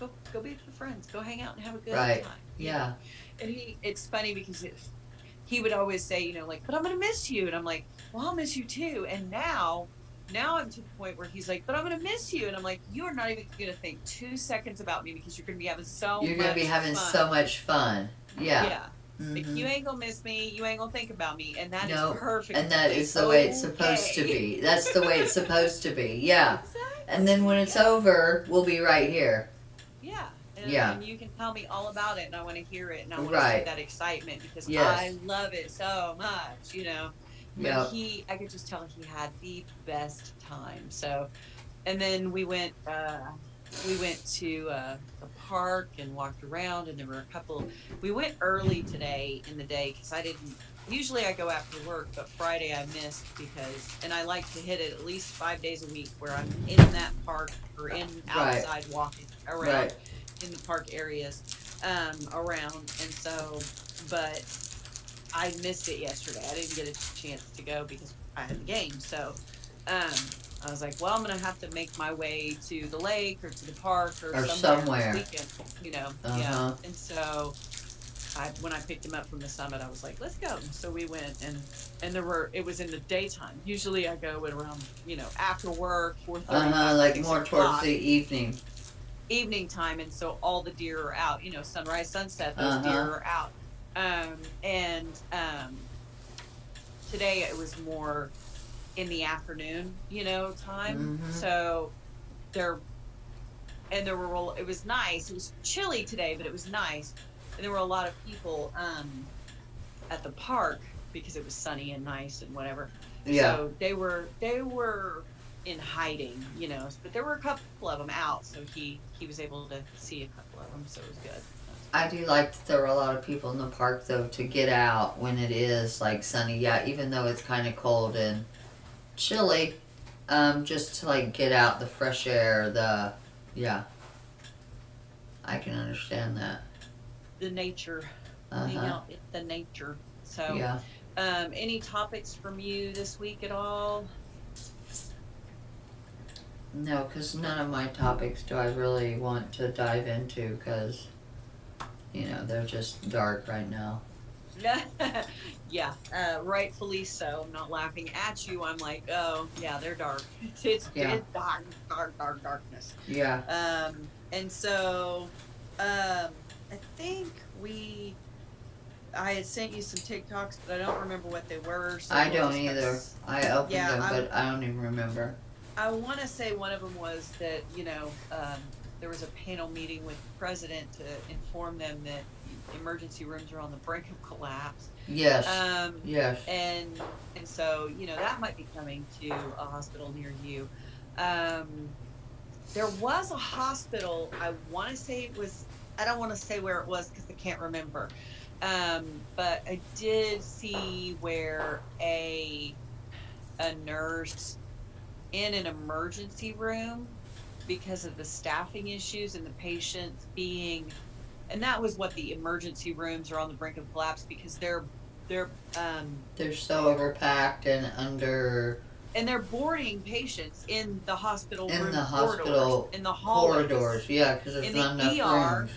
Go 0.00 0.08
go 0.32 0.40
be 0.40 0.50
with 0.50 0.64
your 0.64 0.72
friends. 0.72 1.06
Go 1.12 1.20
hang 1.20 1.42
out 1.42 1.54
and 1.56 1.64
have 1.64 1.74
a 1.74 1.78
good 1.78 1.94
Right. 1.94 2.22
time. 2.24 2.32
Yeah. 2.58 2.92
And 3.40 3.50
he 3.50 3.76
it's 3.82 4.06
funny 4.06 4.34
because 4.34 4.62
it, 4.62 4.76
he 5.44 5.60
would 5.60 5.72
always 5.72 6.02
say, 6.04 6.20
you 6.20 6.34
know, 6.34 6.46
like, 6.46 6.62
but 6.66 6.74
I'm 6.74 6.82
gonna 6.82 6.96
miss 6.96 7.30
you, 7.30 7.46
and 7.46 7.56
I'm 7.56 7.64
like, 7.64 7.84
well, 8.12 8.26
I'll 8.28 8.34
miss 8.34 8.56
you 8.56 8.64
too. 8.64 9.06
And 9.08 9.30
now, 9.30 9.86
now 10.32 10.56
I'm 10.58 10.70
to 10.70 10.80
the 10.80 10.88
point 10.96 11.18
where 11.18 11.26
he's 11.26 11.48
like, 11.48 11.64
but 11.66 11.74
I'm 11.76 11.82
gonna 11.82 11.98
miss 11.98 12.32
you, 12.32 12.46
and 12.48 12.56
I'm 12.56 12.62
like, 12.62 12.80
you 12.92 13.04
are 13.04 13.12
not 13.12 13.30
even 13.30 13.46
gonna 13.58 13.72
think 13.72 14.02
two 14.04 14.36
seconds 14.36 14.80
about 14.80 15.04
me 15.04 15.12
because 15.12 15.36
you're 15.36 15.46
gonna 15.46 15.58
be 15.58 15.66
having 15.66 15.84
so 15.84 16.22
You're 16.22 16.36
gonna 16.36 16.54
be 16.54 16.64
having 16.64 16.94
fun. 16.94 17.12
so 17.12 17.28
much 17.28 17.58
fun. 17.60 18.08
Yeah. 18.38 18.64
yeah. 18.66 18.86
Like 19.20 19.46
Mhm. 19.46 19.56
you 19.56 19.66
ain't 19.66 19.84
gonna 19.84 19.98
miss 19.98 20.24
me. 20.24 20.48
You 20.48 20.64
ain't 20.64 20.78
gonna 20.78 20.90
think 20.90 21.10
about 21.10 21.36
me, 21.36 21.54
and 21.58 21.72
that 21.72 21.90
is 21.90 22.00
perfect. 22.18 22.58
And 22.58 22.72
that 22.72 22.90
is 22.90 23.12
the 23.12 23.28
way 23.28 23.48
it's 23.48 23.60
supposed 23.60 24.14
to 24.14 24.24
be. 24.24 24.60
That's 24.62 24.92
the 24.92 25.02
way 25.02 25.20
it's 25.20 25.32
supposed 25.32 25.82
to 25.82 25.90
be. 25.90 26.18
Yeah. 26.22 26.58
Exactly. 26.60 26.78
And 27.08 27.28
then 27.28 27.44
when 27.44 27.58
it's 27.58 27.76
over, 27.76 28.44
we'll 28.48 28.64
be 28.64 28.80
right 28.80 29.10
here. 29.10 29.50
Yeah. 30.00 30.28
And, 30.62 30.70
Yeah. 30.72 30.92
and 30.92 31.04
you 31.04 31.18
can 31.18 31.30
tell 31.34 31.52
me 31.52 31.66
all 31.66 31.88
about 31.88 32.18
it, 32.18 32.26
and 32.26 32.36
I 32.36 32.42
want 32.42 32.56
to 32.56 32.62
hear 32.64 32.90
it, 32.90 33.04
and 33.04 33.12
I 33.12 33.18
want 33.18 33.30
to 33.30 33.34
Right. 33.34 33.58
see 33.60 33.64
that 33.64 33.78
excitement 33.78 34.42
because 34.42 34.68
Yes. 34.68 35.00
I 35.00 35.10
love 35.22 35.52
it 35.52 35.70
so 35.70 36.14
much, 36.16 36.72
you 36.72 36.84
know. 36.84 37.12
But 37.56 37.64
Yep. 37.64 37.90
he, 37.90 38.24
I 38.28 38.36
could 38.38 38.50
just 38.50 38.68
tell 38.68 38.86
he 38.86 39.04
had 39.04 39.32
the 39.40 39.66
best 39.84 40.34
time. 40.40 40.90
So, 40.90 41.28
and 41.84 42.00
then 42.00 42.30
we 42.32 42.44
went, 42.44 42.74
uh, 42.86 43.18
we 43.84 43.96
went 43.96 44.24
to 44.36 44.68
uh, 44.70 44.98
the 45.20 45.28
park 45.48 45.94
and 45.98 46.14
walked 46.14 46.42
around, 46.44 46.88
and 46.88 46.98
there 46.98 47.06
were 47.06 47.20
a 47.20 47.26
couple. 47.26 47.68
We 48.00 48.10
went 48.12 48.36
early 48.40 48.82
today 48.84 49.42
in 49.46 49.56
the 49.56 49.64
day 49.64 49.92
because 49.92 50.12
I 50.12 50.22
didn't. 50.22 50.56
Usually 50.88 51.24
I 51.24 51.32
go 51.32 51.48
after 51.48 51.82
work, 51.86 52.10
but 52.16 52.28
Friday 52.28 52.74
I 52.74 52.86
missed 52.86 53.24
because, 53.38 53.88
and 54.02 54.12
I 54.12 54.24
like 54.24 54.50
to 54.52 54.60
hit 54.60 54.80
it 54.80 54.92
at 54.92 55.04
least 55.04 55.36
five 55.36 55.62
days 55.62 55.82
a 55.84 55.92
week 55.92 56.10
where 56.18 56.34
I'm 56.34 56.48
in 56.66 56.90
that 56.92 57.12
park 57.24 57.50
or 57.78 57.88
in 57.88 58.22
Right. 58.34 58.56
outside 58.56 58.84
walking 58.90 59.26
around 59.46 59.72
Right. 59.72 59.92
In 60.44 60.50
the 60.50 60.62
park 60.64 60.88
areas 60.92 61.42
um, 61.84 62.16
around, 62.32 62.74
and 62.74 63.10
so, 63.10 63.58
but 64.10 64.42
I 65.34 65.52
missed 65.62 65.88
it 65.88 65.98
yesterday. 65.98 66.44
I 66.50 66.54
didn't 66.54 66.74
get 66.76 66.88
a 66.88 67.14
chance 67.20 67.48
to 67.56 67.62
go 67.62 67.84
because 67.84 68.14
I 68.36 68.42
had 68.42 68.60
the 68.60 68.64
game. 68.64 68.98
So 69.00 69.34
um, 69.88 70.10
I 70.64 70.70
was 70.70 70.80
like, 70.82 70.94
well, 71.00 71.14
I'm 71.14 71.22
gonna 71.22 71.38
have 71.38 71.58
to 71.60 71.70
make 71.74 71.96
my 71.98 72.12
way 72.12 72.56
to 72.68 72.86
the 72.86 72.98
lake 72.98 73.42
or 73.42 73.50
to 73.50 73.66
the 73.66 73.72
park 73.80 74.14
or, 74.22 74.28
Or 74.36 74.46
somewhere, 74.46 74.80
somewhere. 74.80 75.12
weekend. 75.14 75.46
You 75.82 75.90
know, 75.92 76.08
Uh-huh. 76.24 76.38
yeah. 76.38 76.74
And 76.84 76.94
so. 76.94 77.54
I, 78.34 78.50
when 78.62 78.72
I 78.72 78.80
picked 78.80 79.04
him 79.04 79.12
up 79.12 79.26
from 79.26 79.40
the 79.40 79.48
summit, 79.48 79.82
I 79.82 79.90
was 79.90 80.02
like, 80.02 80.18
"Let's 80.18 80.38
go." 80.38 80.56
So 80.70 80.90
we 80.90 81.04
went, 81.04 81.44
and 81.44 81.60
and 82.02 82.14
there 82.14 82.22
were. 82.22 82.48
It 82.54 82.64
was 82.64 82.80
in 82.80 82.90
the 82.90 82.96
daytime. 83.00 83.60
Usually, 83.66 84.08
I 84.08 84.16
go 84.16 84.46
at 84.46 84.54
around 84.54 84.82
you 85.06 85.16
know 85.16 85.26
after 85.38 85.70
work, 85.70 86.16
four 86.24 86.40
thirty. 86.40 86.56
Uh 86.66 86.72
huh. 86.72 86.94
Like 86.96 87.20
more 87.20 87.44
towards 87.44 87.82
the 87.82 87.90
evening. 87.92 88.56
Evening 89.32 89.68
time, 89.68 90.00
and 90.00 90.12
so 90.12 90.38
all 90.42 90.62
the 90.62 90.72
deer 90.72 91.00
are 91.02 91.14
out. 91.14 91.42
You 91.42 91.52
know, 91.52 91.62
sunrise, 91.62 92.10
sunset, 92.10 92.56
those 92.56 92.76
Uh-huh. 92.76 92.82
deer 92.82 93.02
are 93.02 93.24
out. 93.26 93.54
Um, 93.96 94.50
and 94.62 95.20
um, 95.32 95.88
today 97.10 97.42
it 97.42 97.56
was 97.56 97.78
more 97.78 98.34
in 98.96 99.08
the 99.08 99.24
afternoon, 99.24 100.00
you 100.08 100.24
know, 100.24 100.52
time. 100.52 100.98
Mhm. 101.18 101.32
So 101.32 101.94
there, 102.52 102.82
and 103.90 104.06
there 104.06 104.16
were. 104.16 104.58
It 104.58 104.66
was 104.66 104.84
nice. 104.84 105.30
It 105.30 105.34
was 105.34 105.54
chilly 105.62 106.04
today, 106.04 106.36
but 106.36 106.46
it 106.46 106.52
was 106.52 106.66
nice, 106.66 107.14
and 107.56 107.64
there 107.64 107.70
were 107.70 107.78
a 107.78 107.84
lot 107.84 108.08
of 108.08 108.16
people 108.24 108.72
um, 108.76 109.30
at 110.10 110.22
the 110.22 110.32
park 110.32 110.82
because 111.12 111.36
it 111.36 111.44
was 111.44 111.56
sunny 111.56 111.92
and 111.92 112.04
nice 112.04 112.42
and 112.42 112.54
whatever. 112.54 112.92
Yeah. 113.24 113.56
So 113.56 113.76
they 113.80 113.94
were 113.94 114.34
they 114.40 114.62
were 114.62 115.26
in 115.64 115.78
hiding, 115.78 116.44
you 116.58 116.68
know, 116.68 116.88
but 117.02 117.12
there 117.12 117.24
were 117.24 117.34
a 117.34 117.38
couple 117.38 117.88
of 117.88 117.98
them 117.98 118.10
out, 118.10 118.44
so 118.44 118.60
he 118.74 118.98
he 119.18 119.26
was 119.26 119.38
able 119.40 119.66
to 119.66 119.78
see 119.96 120.22
a 120.22 120.26
couple 120.26 120.60
of 120.60 120.70
them, 120.72 120.84
so 120.86 121.00
it 121.00 121.08
was 121.08 121.18
good. 121.18 121.42
I 121.94 122.08
do 122.08 122.24
like 122.26 122.52
that 122.52 122.66
there 122.66 122.80
were 122.80 122.86
a 122.86 122.94
lot 122.94 123.16
of 123.16 123.24
people 123.24 123.50
in 123.50 123.58
the 123.58 123.66
park 123.68 124.06
though 124.06 124.26
to 124.26 124.44
get 124.44 124.68
out 124.68 125.18
when 125.18 125.38
it 125.38 125.50
is 125.50 126.00
like 126.00 126.24
sunny. 126.24 126.58
Yeah, 126.58 126.84
even 126.86 127.10
though 127.10 127.26
it's 127.26 127.42
kind 127.42 127.66
of 127.68 127.76
cold 127.76 128.16
and 128.16 128.44
chilly, 129.16 129.74
um, 130.28 130.64
just 130.64 131.00
to 131.00 131.06
like 131.06 131.32
get 131.32 131.52
out 131.52 131.80
the 131.80 131.86
fresh 131.86 132.26
air. 132.26 132.70
The 132.70 133.12
yeah, 133.54 133.84
I 135.44 135.58
can 135.58 135.74
understand 135.74 136.36
that. 136.38 136.62
The 137.38 137.50
nature, 137.50 138.02
Uh 138.50 138.66
being 138.66 138.78
huh. 138.78 138.86
out 138.86 139.04
in 139.10 139.18
the 139.32 139.42
nature. 139.42 139.96
So, 140.24 140.54
Yeah. 140.56 140.78
um, 141.18 141.52
any 141.54 141.78
topics 141.80 142.34
from 142.34 142.58
you 142.58 142.92
this 142.92 143.18
week 143.20 143.44
at 143.44 143.52
all? 143.52 144.06
No, 146.74 147.04
because 147.04 147.34
none 147.34 147.58
of 147.58 147.68
my 147.68 147.86
topics 147.88 148.42
do 148.42 148.56
I 148.56 148.66
really 148.72 149.16
want 149.16 149.52
to 149.54 149.68
dive 149.68 150.06
into 150.06 150.56
because, 150.56 151.06
you 152.12 152.26
know, 152.26 152.44
they're 152.44 152.64
just 152.64 153.08
dark 153.10 153.46
right 153.46 153.68
now. 153.68 154.00
yeah, 155.70 155.92
uh, 156.14 156.38
rightfully 156.42 157.04
so. 157.04 157.44
I'm 157.46 157.52
not 157.52 157.70
laughing 157.70 158.10
at 158.28 158.46
you. 158.46 158.62
I'm 158.64 158.76
like, 158.78 159.02
oh 159.10 159.48
yeah, 159.60 159.78
they're 159.78 159.94
dark. 159.94 160.22
It's, 160.64 160.88
Yeah. 160.94 161.12
it's 161.14 161.26
dark, 161.32 161.64
dark, 161.88 162.16
dark, 162.18 162.42
darkness. 162.42 162.94
Yeah. 163.08 163.42
Um, 163.48 163.96
and 164.32 164.50
so, 164.50 165.28
um, 165.78 166.30
I 166.70 166.76
think 166.96 167.32
we, 167.62 168.14
I 169.16 169.32
had 169.32 169.46
sent 169.46 169.74
you 169.74 169.82
some 169.82 170.00
TikToks, 170.00 170.56
but 170.66 170.80
I 170.80 170.84
don't 170.84 171.00
remember 171.00 171.28
what 171.28 171.48
they 171.48 171.58
were. 171.58 171.98
So 172.00 172.14
I 172.14 172.28
don't 172.30 172.54
either. 172.54 172.98
I 173.26 173.48
opened 173.50 173.72
Yeah, 173.72 173.90
them, 173.92 174.02
I- 174.02 174.10
but 174.10 174.32
I 174.32 174.50
don't 174.50 174.62
even 174.62 174.80
remember. 174.80 175.34
I 175.76 175.90
want 175.90 176.20
to 176.20 176.26
say 176.26 176.54
one 176.54 176.72
of 176.72 176.80
them 176.80 176.94
was 176.98 177.32
that, 177.38 177.62
you 177.76 177.84
know, 177.84 178.10
um, 178.30 178.60
there 179.00 179.08
was 179.08 179.22
a 179.22 179.26
panel 179.28 179.68
meeting 179.68 180.04
with 180.04 180.16
the 180.16 180.38
president 180.38 180.92
to 180.92 181.04
inform 181.28 181.76
them 181.76 182.00
that 182.04 182.22
emergency 182.80 183.24
rooms 183.24 183.52
are 183.52 183.58
on 183.58 183.70
the 183.70 183.76
brink 183.78 184.06
of 184.10 184.22
collapse. 184.22 184.88
Yes. 185.08 185.46
Um, 185.48 185.94
yes. 186.04 186.40
and 186.46 186.88
and 187.36 187.46
so 187.46 187.90
you 187.98 188.06
know 188.06 188.14
that 188.14 188.40
might 188.40 188.56
be 188.56 188.64
coming 188.74 189.04
to 189.20 189.30
a 189.30 189.64
hospital 189.64 190.12
near 190.16 190.32
you. 190.44 190.68
Um, 191.18 191.66
there 192.74 192.86
was 193.00 193.32
a 193.32 193.36
hospital. 193.36 194.32
I 194.40 194.52
want 194.70 194.90
to 194.90 194.96
say 194.96 195.24
it 195.24 195.36
was. 195.36 195.64
I 195.98 196.04
don't 196.04 196.20
want 196.20 196.30
to 196.30 196.36
say 196.36 196.60
where 196.60 196.80
it 196.80 196.86
was 196.86 197.08
because 197.08 197.24
I 197.28 197.34
can't 197.34 197.60
remember. 197.60 198.08
Um, 198.62 199.04
but 199.34 199.62
I 199.66 199.80
did 199.96 200.42
see 200.42 201.16
where 201.20 201.80
a 202.00 202.72
a 203.58 203.74
nurse 203.84 204.56
in 205.32 205.54
an 205.54 205.66
emergency 205.66 206.52
room 206.52 207.06
because 207.66 208.04
of 208.04 208.16
the 208.16 208.24
staffing 208.24 208.88
issues 208.88 209.34
and 209.34 209.46
the 209.46 209.50
patients 209.50 210.26
being 210.34 210.92
and 211.50 211.62
that 211.62 211.80
was 211.80 211.96
what 211.96 212.14
the 212.14 212.32
emergency 212.32 212.92
rooms 212.92 213.30
are 213.30 213.38
on 213.38 213.48
the 213.48 213.54
brink 213.54 213.76
of 213.76 213.90
collapse 213.92 214.24
because 214.28 214.56
they're 214.56 214.84
they're 215.28 215.50
um 215.76 216.16
They're 216.36 216.52
so 216.54 216.94
overpacked 216.94 217.66
and 217.66 217.90
under 217.96 218.82
and 219.14 219.28
they're 219.28 219.42
boarding 219.42 220.00
patients 220.00 220.64
in 220.68 221.00
the 221.04 221.14
hospital 221.14 221.68
In 221.70 221.82
room 221.82 221.92
the 221.92 222.02
corridors, 222.02 222.46
hospital 222.46 222.90
in 222.92 223.02
the 223.02 223.12
hallways. 223.12 223.68
Corridors, 223.68 224.08
yeah, 224.08 224.34
because 224.36 224.54
there's 224.54 224.66
In 224.66 224.74
not 224.74 224.96
the 224.96 225.18
enough 225.18 225.32
ER, 225.34 225.58
rooms. 225.60 225.70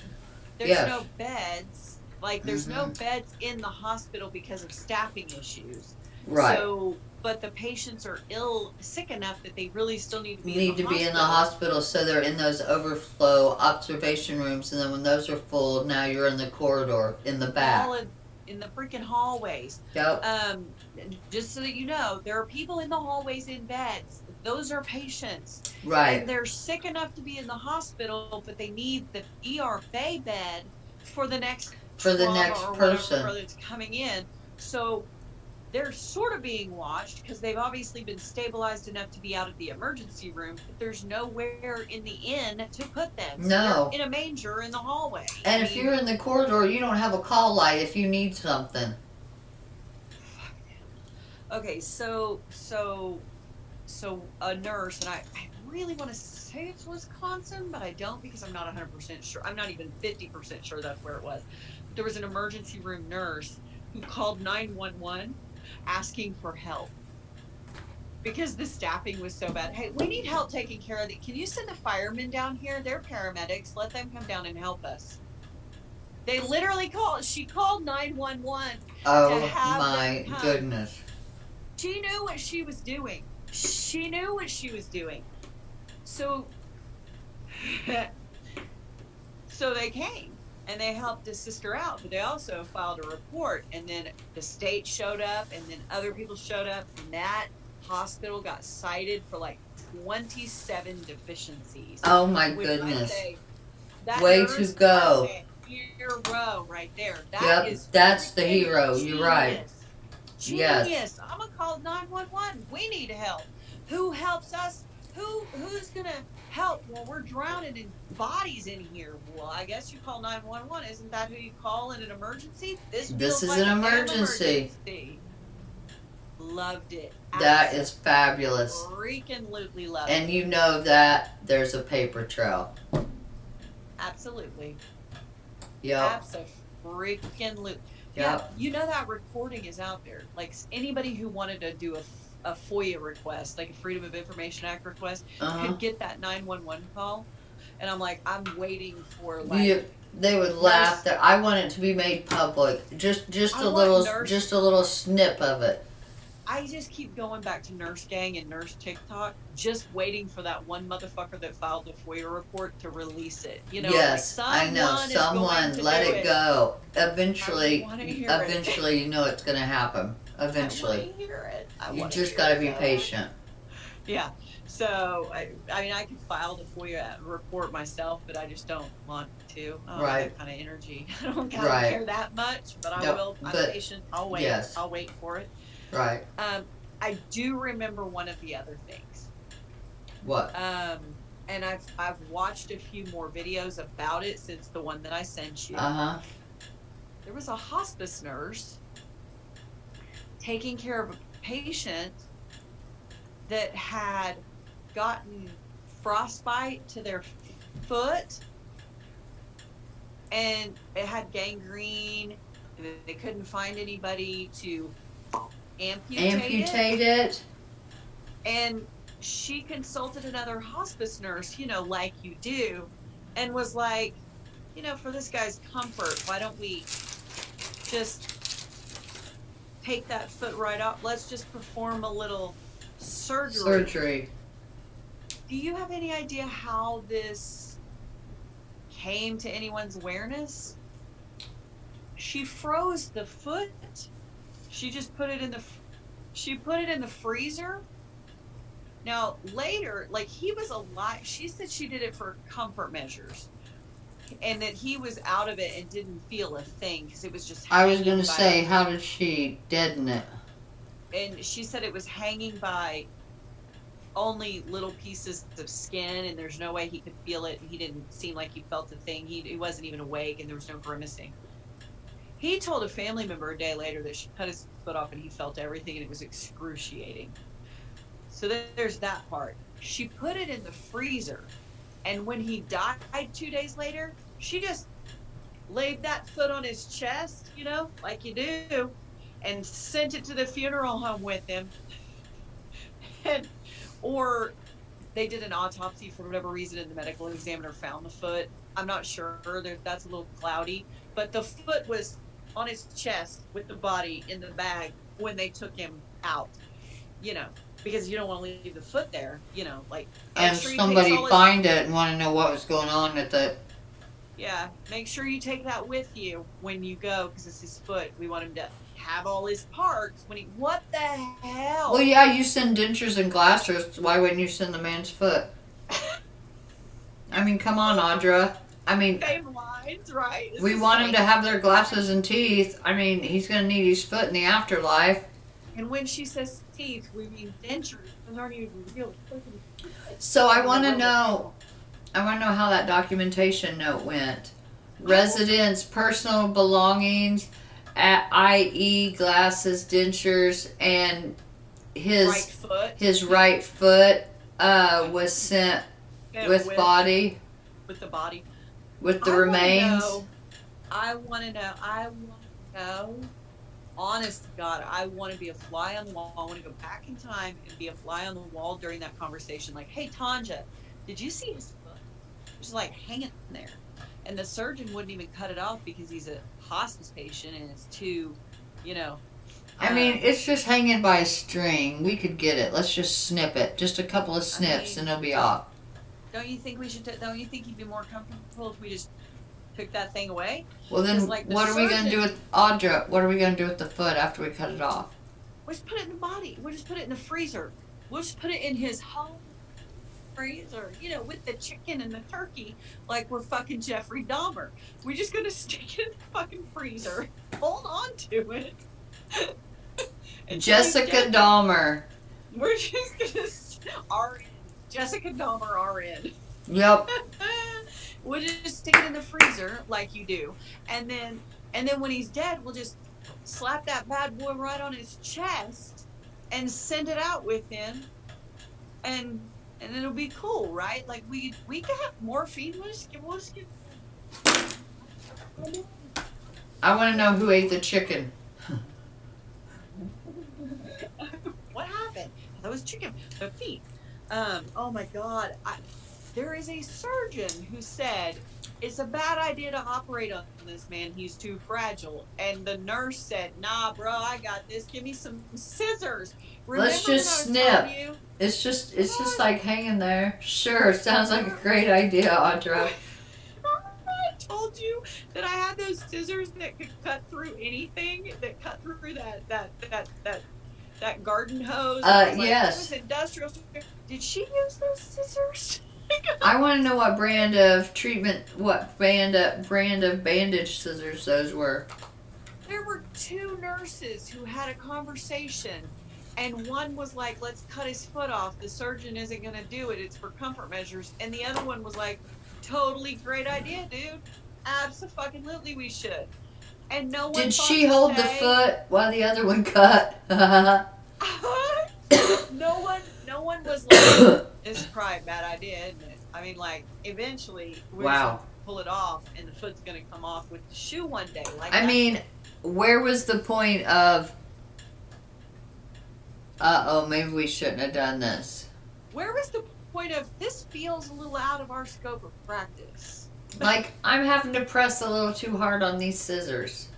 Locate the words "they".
9.55-9.70, 28.60-28.70, 76.25-76.39, 89.74-89.89, 90.79-90.93, 92.12-92.19, 150.20-150.40, 213.08-213.14, 295.13-295.27, 305.35-305.50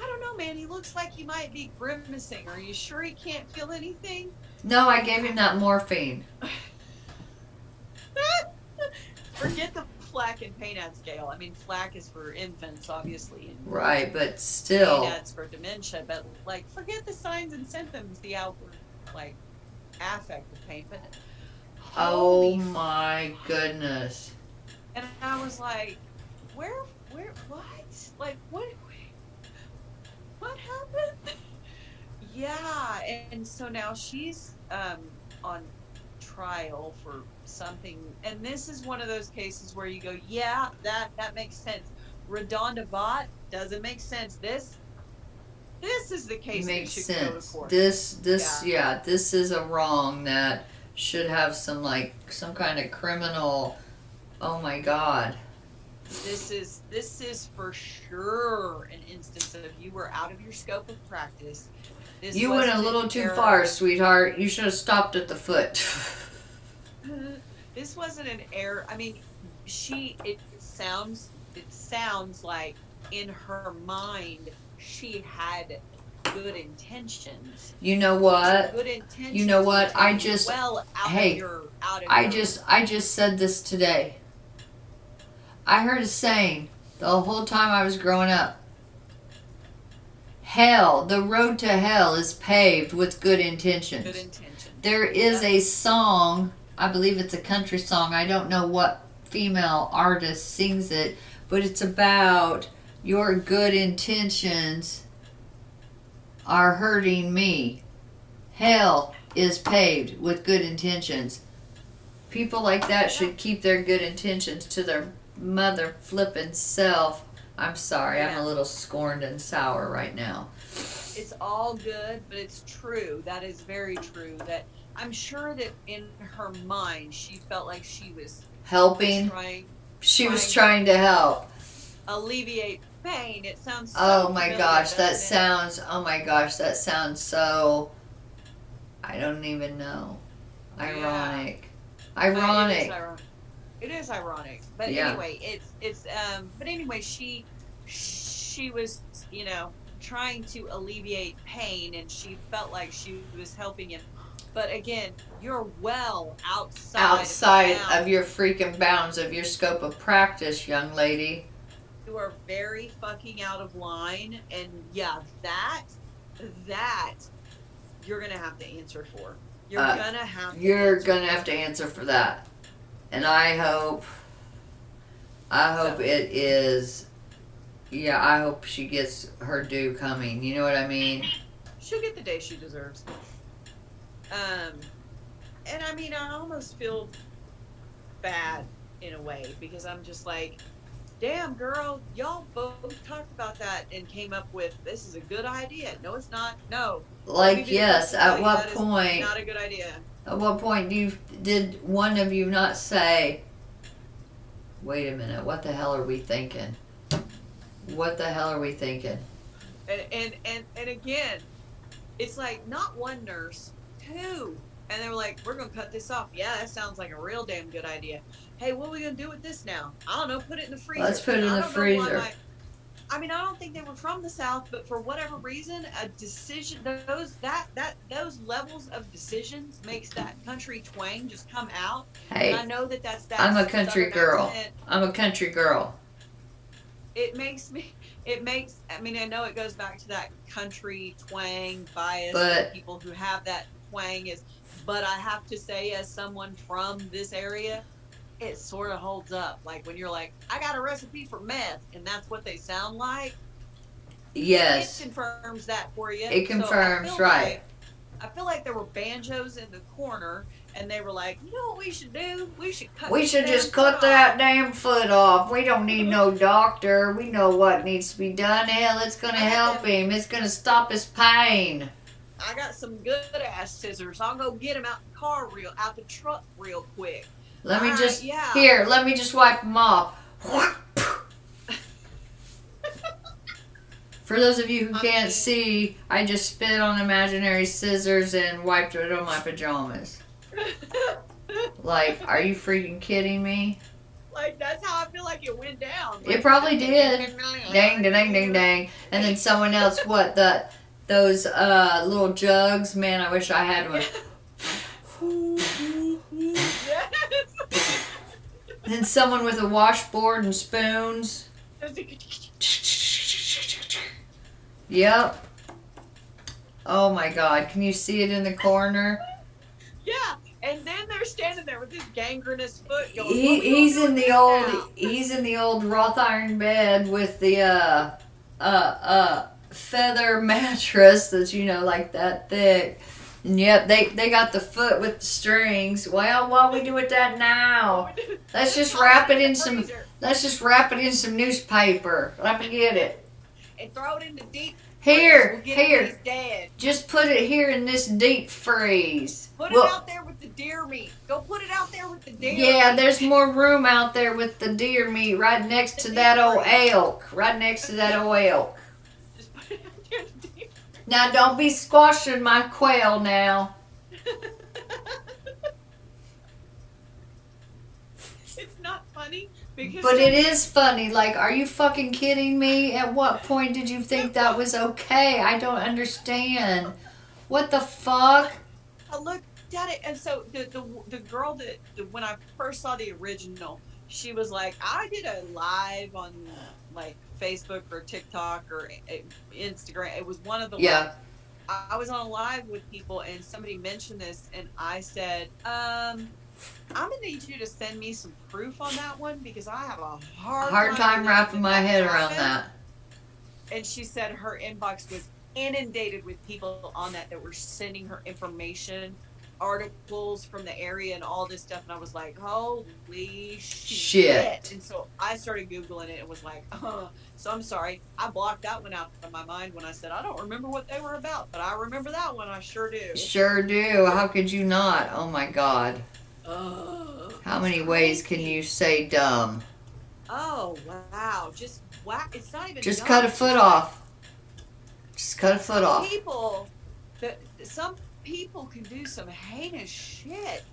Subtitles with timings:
[0.00, 0.56] I don't know, man.
[0.56, 2.48] He looks like he might be grimacing.
[2.48, 4.30] Are you sure he can't feel anything?
[4.64, 6.24] No, I gave him that morphine.
[9.34, 11.28] Forget the FLACC and PAINAD scale.
[11.32, 15.04] I mean, FLACC is for infants, obviously, and Right, but still.
[15.04, 16.04] PAINAD's for dementia.
[16.06, 18.76] But like, forget the signs and symptoms, the outward
[19.14, 19.34] like
[20.00, 20.84] affect of pain.
[20.88, 21.00] But
[21.96, 24.32] Oh my goodness.
[24.94, 25.96] And I was like,
[26.54, 27.62] where, where, what?
[28.18, 28.68] Like, what,
[30.38, 31.18] what happened?
[32.34, 34.98] yeah, and so now she's um,
[35.44, 35.62] on
[36.20, 41.08] trial for something, and this is one of those cases where you go, yeah, that
[41.16, 41.90] that makes sense.
[42.30, 44.36] RaDonda Vaught doesn't make sense.
[44.36, 44.78] This,
[45.80, 47.50] this is the case that Makes should go to sense.
[47.50, 47.68] court.
[47.68, 52.90] This this yeah, this is a wrong that should have some like some kind of
[52.90, 53.76] criminal
[54.40, 55.34] oh my god.
[56.04, 60.88] this is this is for sure an instance of you were out of your scope
[60.88, 61.68] of practice.
[62.22, 63.34] This You went a wasn't little an too error.
[63.34, 64.38] far, sweetheart.
[64.38, 65.74] You should have stopped at the foot.
[67.74, 68.86] this wasn't an error.
[68.88, 69.18] I mean,
[69.66, 72.76] she it sounds it sounds like
[73.10, 75.80] in her mind she had
[76.22, 77.74] good intentions.
[77.80, 78.72] You know what?
[78.72, 79.34] Good intentions.
[79.34, 79.90] You know what?
[79.96, 83.14] I take just- well out hey, of your out of I your- just I just
[83.16, 84.14] said this today.
[85.66, 86.68] I heard a saying
[87.00, 88.60] the whole time I was growing up.
[90.52, 94.04] Hell, the road to hell is paved with good intentions.
[94.04, 94.68] good intentions.
[94.82, 95.48] There is Yeah.
[95.48, 98.12] a song, I believe it's a country song.
[98.12, 101.16] I don't know what female artist sings it,
[101.48, 102.68] but it's about
[103.02, 105.04] your good intentions
[106.46, 107.82] are hurting me.
[108.52, 111.40] Hell is paved with good intentions.
[112.28, 117.22] People like that should keep their good intentions to their mother flippin' self.
[117.58, 120.48] I'm sorry, I'm a little scorned and sour right now.
[120.74, 123.22] it's all good, but it's true.
[123.26, 124.36] That is very true.
[124.46, 124.64] That
[124.96, 129.64] I'm sure that in her mind she felt like she was Helping, trying
[130.00, 131.50] she was trying- trying to help.
[132.08, 133.44] alleviate pain.
[133.44, 133.92] It sounds.
[133.92, 135.16] So Oh my gosh, that it?
[135.16, 135.80] sounds.
[135.88, 137.90] Oh my gosh, that sounds so.
[139.04, 140.18] I don't even know.
[140.78, 140.84] Yeah.
[140.84, 141.64] Ironic.
[142.00, 142.92] Is Ironic.
[143.82, 145.08] It is ironic, but Yeah.
[145.08, 146.48] anyway, it's it's um.
[146.56, 147.44] But anyway, she
[147.84, 153.90] she was you know trying to alleviate pain, and she felt like she was helping
[153.90, 154.00] him.
[154.54, 159.98] But again, you're well outside Outside of, of your freaking bounds of your scope of
[159.98, 161.46] practice, young lady.
[162.06, 165.84] you are very fucking out of line, and yeah, that
[166.68, 167.14] that
[168.06, 169.34] you're gonna have to answer for.
[169.68, 170.54] You're Uh, gonna have.
[170.54, 172.46] To You're gonna have to answer for that.
[173.12, 174.04] And I hope.
[175.50, 177.06] I hope it is.
[177.90, 180.42] Yeah, I hope she gets her due coming.
[180.42, 181.24] You know what I mean?
[181.78, 183.04] she'll get the day she deserves.
[184.32, 184.80] Um,
[185.66, 187.08] and I mean, I almost feel
[188.22, 188.64] bad
[189.02, 190.60] in a way because I'm just like,
[191.20, 195.44] damn, girl, y'all both talked about that and came up with this is a good
[195.44, 195.90] idea.
[196.02, 196.54] No, it's not.
[196.70, 198.14] No, Like, yes.
[198.14, 199.20] At what point?
[199.20, 199.92] not a good idea.
[200.26, 203.42] At what point do you did one of you not say,
[204.82, 206.76] "Wait a minute, what the hell are we thinking?
[207.88, 209.18] What the hell are we thinking?"
[209.88, 211.40] And and and and again,
[212.18, 214.56] it's like not one nurse, two.
[214.90, 217.44] And they were like, "We're gonna cut this off." Yeah, that sounds like a real
[217.44, 218.20] damn good idea.
[218.58, 219.92] Hey, what are we gonna do with this now?
[220.06, 220.38] I don't know.
[220.40, 221.04] Put it in the freezer.
[221.04, 222.18] Let's put it in the don't know why freezer.
[222.18, 222.34] my-
[223.12, 226.08] I mean, I don't think they were from the south, but for whatever reason, a
[226.08, 232.06] decision those that that those levels of decisions makes that country twang just come out.
[232.32, 233.38] Hey, And I know that that's that.
[233.40, 234.46] I'm a country girl.
[234.46, 234.68] accent.
[234.88, 235.94] I'm a country girl.
[237.14, 237.92] it makes me
[238.24, 242.72] it makes i mean i know it goes back to that country twang bias But-
[242.72, 244.44] people who have that twang is
[244.86, 247.84] but i have to say as someone from this area
[248.42, 251.80] it sort of holds up like when you're like i got a recipe for meth
[251.94, 253.34] and that's what they sound like
[254.34, 255.00] Yes.
[255.00, 257.44] it confirms that for you It So I confirms, right.
[257.44, 257.62] like-
[258.20, 260.44] i feel like there were banjos in the corner
[260.76, 263.46] and they were like you know what we should do we should cut We should
[263.46, 265.50] just cut off." that damn foot off.
[265.50, 267.12] We don't need no doctor.
[267.18, 268.68] We know what needs to be done.
[268.68, 270.10] Hell, it's gonna help him.
[270.10, 271.90] It's gonna stop his pain.
[272.40, 274.20] I got some good ass scissors.
[274.20, 277.26] I'll go get them out the car real, out the truck real quick.
[277.64, 278.52] Let me Alright, just yeah.
[278.54, 278.84] here.
[278.88, 280.14] Let me just wipe them off.
[284.24, 288.64] For those of you who I can't see, I just spit on imaginary scissors and
[288.64, 290.22] wiped it on my pajamas.
[291.82, 293.78] Like, are you freaking kidding me?
[294.32, 296.22] like that's how I feel like it went down.
[296.24, 297.36] It probably did.
[297.72, 298.90] Dang, dang, dang, dang.
[299.10, 300.64] And then someone else, what the
[301.06, 302.96] those uh little jugs?
[302.96, 304.02] Man, I wish I had one.
[306.34, 308.08] Yes.
[308.84, 311.48] Then someone with a washboard and spoons.
[314.88, 315.46] Yep.
[316.84, 317.68] Oh my God!
[317.68, 319.20] Can you see it in the corner?
[320.04, 323.28] yeah, and then they're standing there with his gangrenous foot going.
[323.32, 326.58] He, "What we gonna he's in the old now?" he's in the old wrought iron
[326.58, 328.10] bed with the uh
[328.60, 333.00] uh uh feather mattress that's you know like that thick.
[333.44, 336.08] Yep, they they got the foot with the strings.
[336.08, 338.14] Well, what we do with that now?
[338.54, 339.84] Let's just wrap it in some.
[340.20, 342.34] Let's just wrap it in some newspaper.
[342.42, 343.18] Let me get it.
[343.80, 346.20] and throw it in the deep Here, We'll get him when here.
[346.24, 346.68] Dead.
[346.78, 349.48] Just put it here in this deep freeze.
[349.58, 351.10] Put Well- it out there with the deer meat.
[351.26, 352.52] Go put it out there with the deer.
[352.52, 353.00] Yeah, meat.
[353.02, 357.24] there's more room out there with the deer meat right next to that old elk.
[357.32, 358.78] Right next to that old elk.
[359.36, 360.20] Just put it out there.
[360.22, 360.68] with the deer.
[361.12, 363.74] Now don't be squashing my quail now.
[368.56, 370.00] it's not funny because.
[370.02, 371.12] But it is funny.
[371.12, 372.94] Like, are you fucking kidding me?
[372.94, 375.38] At what point did you think that was okay?
[375.40, 376.94] I don't understand.
[377.48, 378.50] What the fuck?
[379.12, 379.44] I looked
[379.74, 383.12] at it, and so the the, the girl that the, when I first saw the
[383.12, 386.32] original, she was like, I did a live on
[386.94, 389.14] like Facebook or TikTok or uh,
[389.54, 390.16] Instagram.
[390.16, 391.12] It was one of the Yeah.
[391.68, 396.28] I, I was on live with people, and somebody mentioned this, and I said, um.
[396.94, 399.98] I'm gonna need you to send me some proof on that one because I have
[399.98, 402.66] a hard Hard time wrapping my head around that.
[403.72, 405.26] and she said her inbox was
[405.56, 409.16] inundated with people on that that were sending her information
[409.62, 414.72] articles from the area and all this stuff and i was like holy shit, Shit.
[414.72, 418.62] and so i started googling it and was like uh, so i'm sorry i blocked
[418.62, 421.14] that one out of my mind when i said i don't remember what they were
[421.14, 424.06] about but i remember that one i sure do Sure do.
[424.06, 425.10] How could you not?
[425.14, 426.02] Oh my god.
[426.44, 427.32] Ugh.
[427.44, 429.62] How many ways can you say dumb?
[430.28, 432.34] oh wow just whack.
[432.34, 434.02] it's not even Just dumb, cut a foot off.
[435.14, 436.08] Just cut a foot off.
[436.08, 436.68] people
[437.20, 440.64] that some people can do some heinous shit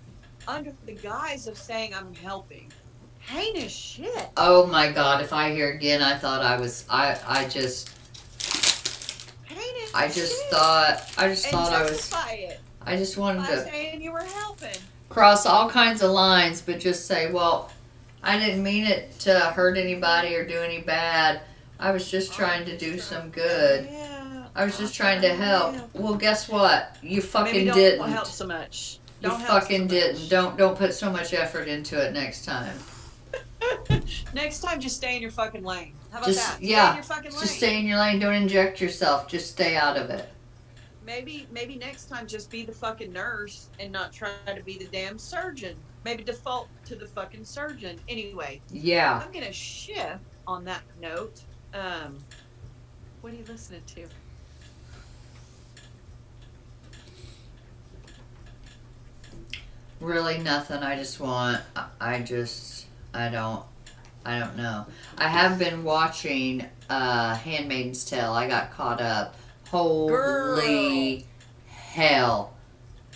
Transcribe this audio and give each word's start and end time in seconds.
under 0.48 0.72
the 0.86 0.94
guise 0.94 1.48
of 1.48 1.58
saying 1.58 1.94
I'm 1.94 2.14
helping. 2.16 2.72
Heinous 3.20 3.72
shit. 3.72 4.30
Oh 4.38 4.66
my 4.68 4.92
god, 4.92 5.22
if 5.22 5.34
I 5.34 5.52
hear 5.52 5.72
again 5.72 6.02
I 6.02 6.18
thought 6.18 6.42
I 6.42 6.60
was 6.60 6.86
I 6.90 7.18
I 7.28 7.48
just 7.48 7.90
Heinous 9.48 9.94
I 9.94 10.08
just 10.08 10.42
shit. 10.42 10.52
thought 10.52 11.12
I 11.18 11.28
just 11.28 11.46
and 11.46 11.54
thought 11.54 11.74
I 11.74 11.82
was 11.84 12.14
it 12.32 12.60
I 12.86 12.96
just 12.96 13.18
wanted 13.18 13.46
to 13.48 13.64
saying 13.66 14.02
you 14.02 14.12
were 14.12 14.20
helping. 14.22 14.76
cross 15.10 15.46
all 15.46 15.70
kinds 15.70 16.02
of 16.02 16.12
lines 16.12 16.62
but 16.62 16.80
just 16.80 17.06
say, 17.08 17.32
well, 17.32 17.70
I 18.24 18.38
didn't 18.40 18.64
mean 18.64 18.86
it 18.86 19.18
to 19.20 19.40
hurt 19.40 19.78
anybody 19.78 20.36
or 20.36 20.46
do 20.48 20.60
any 20.60 20.82
bad. 20.82 21.42
I 21.80 21.92
was 21.92 22.10
just 22.10 22.32
oh, 22.34 22.36
trying 22.36 22.66
to 22.66 22.78
do 22.78 23.00
some 23.00 23.30
good. 23.30 23.88
Yeah. 23.92 24.19
I 24.60 24.66
was 24.66 24.78
just 24.78 24.94
trying 24.94 25.22
to 25.22 25.30
help. 25.30 25.76
Well, 25.94 26.16
guess 26.16 26.50
what? 26.50 26.98
You 27.02 27.10
Maybe 27.18 27.22
fucking 27.22 27.66
don't 27.68 27.76
didn't. 27.78 28.10
help 28.10 28.26
so 28.28 28.46
much. 28.46 29.00
You 29.22 29.30
Don't 29.30 29.40
so 29.40 29.48
fucking 29.48 29.82
much. 29.84 29.90
didn't. 29.92 30.30
Don't 30.30 30.58
don't 30.58 30.78
put 30.78 30.94
so 30.94 31.10
much 31.10 31.34
effort 31.34 31.68
into 31.70 31.98
it 31.98 32.14
next 32.14 32.44
time. 32.46 32.78
Next 34.34 34.60
time, 34.62 34.80
just 34.80 34.96
stay 34.98 35.16
in 35.16 35.22
your 35.22 35.32
fucking 35.32 35.64
lane. 35.64 35.94
How 36.12 36.18
about 36.20 36.28
Just- 36.28 36.40
that? 36.48 36.56
Stay 36.58 36.68
yeah, 36.68 36.90
in 36.92 36.96
your 36.96 37.04
fucking 37.04 37.32
lane. 37.32 37.40
Just 37.42 37.56
stay 37.58 37.80
in 37.80 37.86
your 37.86 38.00
lane. 38.00 38.20
Don't 38.20 38.34
inject 38.34 38.80
yourself. 38.82 39.28
Just 39.28 39.52
stay 39.52 39.76
out 39.76 39.98
of 39.98 40.10
it. 40.10 40.28
maybe 41.06 41.48
maybe 41.52 41.76
next 41.76 42.06
time 42.06 42.28
just 42.28 42.50
be 42.52 42.64
the 42.64 42.72
fucking 42.72 43.12
nurse 43.12 43.70
and 43.80 43.92
not 43.92 44.12
try 44.14 44.30
to 44.56 44.64
be 44.64 44.78
the 44.78 44.86
damn 44.86 45.18
surgeon. 45.18 45.76
Maybe 46.06 46.24
default 46.24 46.68
to 46.86 46.96
the 46.96 47.08
fucking 47.08 47.46
surgeon. 47.46 48.00
Anyway, 48.10 48.62
Yeah. 48.72 49.22
I'm 49.26 49.32
gonna 49.32 49.52
shift 49.54 50.20
on 50.48 50.64
that 50.66 50.82
note. 51.02 51.42
Um, 51.74 52.18
what 53.22 53.34
are 53.34 53.36
you 53.36 53.46
listening 53.48 53.82
to? 53.96 54.06
Really 60.00 60.38
nothing. 60.38 60.78
I 60.82 60.96
just 60.96 61.20
want. 61.20 61.62
I- 62.00 62.20
just. 62.20 62.86
I 63.14 63.30
don't. 63.30 63.64
I 64.26 64.40
don't 64.40 64.58
know. 64.58 64.86
I 65.18 65.28
have 65.28 65.58
been 65.58 65.84
watching 65.84 66.66
uh 66.90 67.36
Handmaid's 67.36 68.06
Tale. 68.06 68.32
I 68.32 68.48
got 68.48 68.72
caught 68.72 69.02
up. 69.02 69.36
Holy 69.70 71.26
hell. 71.68 72.54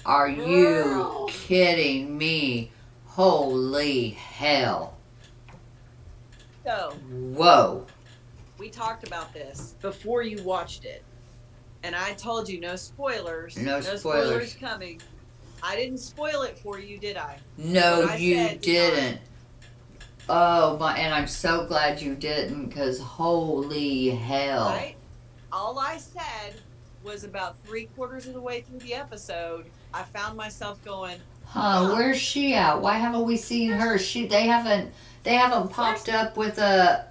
Are 0.05 0.29
you 0.29 1.27
kidding 1.29 2.17
me? 2.17 2.71
Holy 3.05 4.09
hell. 4.09 4.97
So 6.65 6.93
Whoa. 7.09 7.85
we 8.57 8.69
talked 8.69 9.05
about 9.05 9.33
this 9.33 9.75
before 9.81 10.23
you 10.23 10.41
watched 10.43 10.85
it, 10.85 11.03
and 11.83 11.95
I 11.95 12.13
told 12.13 12.49
you 12.49 12.59
no 12.59 12.75
spoilers. 12.75 13.57
No 13.57 13.79
spoilers. 13.81 13.99
spoilers. 13.99 14.53
coming. 14.55 15.01
I 15.63 15.76
didn't 15.78 15.99
spoil 15.99 16.41
it 16.41 16.60
for 16.60 16.78
you, 16.78 16.97
did 16.97 17.17
I? 17.17 17.39
No, 17.58 18.08
I 18.10 18.15
you 18.17 18.36
said 18.36 18.62
did 18.62 19.13
not. 19.13 19.19
Oh 20.30 20.78
my, 20.78 20.97
and 20.97 21.13
I'm 21.13 21.28
so 21.28 21.65
glad 21.65 22.02
you 22.02 22.15
didn't, 22.15 22.71
cause 22.71 22.99
holy 22.99 24.10
hell! 24.10 24.69
Right? 24.69 24.95
All 25.52 25.80
I 25.80 25.97
said 25.97 26.56
was 27.04 27.23
about 27.23 27.56
three 27.65 27.86
quarters 27.95 28.28
of 28.28 28.34
the 28.34 28.41
way 28.41 28.62
through 28.62 28.80
the 28.80 28.93
episode, 28.93 29.65
I 29.93 30.04
found 30.04 30.38
myself 30.38 30.84
going, 30.84 31.17
Huh? 31.45 31.86
Huh. 31.88 31.93
Where's 31.93 32.17
she 32.17 32.56
at? 32.56 32.82
Why 32.82 32.97
haven't 32.97 33.26
we 33.26 33.38
seen 33.38 33.71
her? 33.71 33.97
She 33.97 34.28
they 34.28 34.43
haven't 34.47 34.91
they 35.23 35.36
haven't 35.36 35.69
popped 35.69 36.10
up 36.10 36.36
with 36.36 36.58
a 36.58 37.06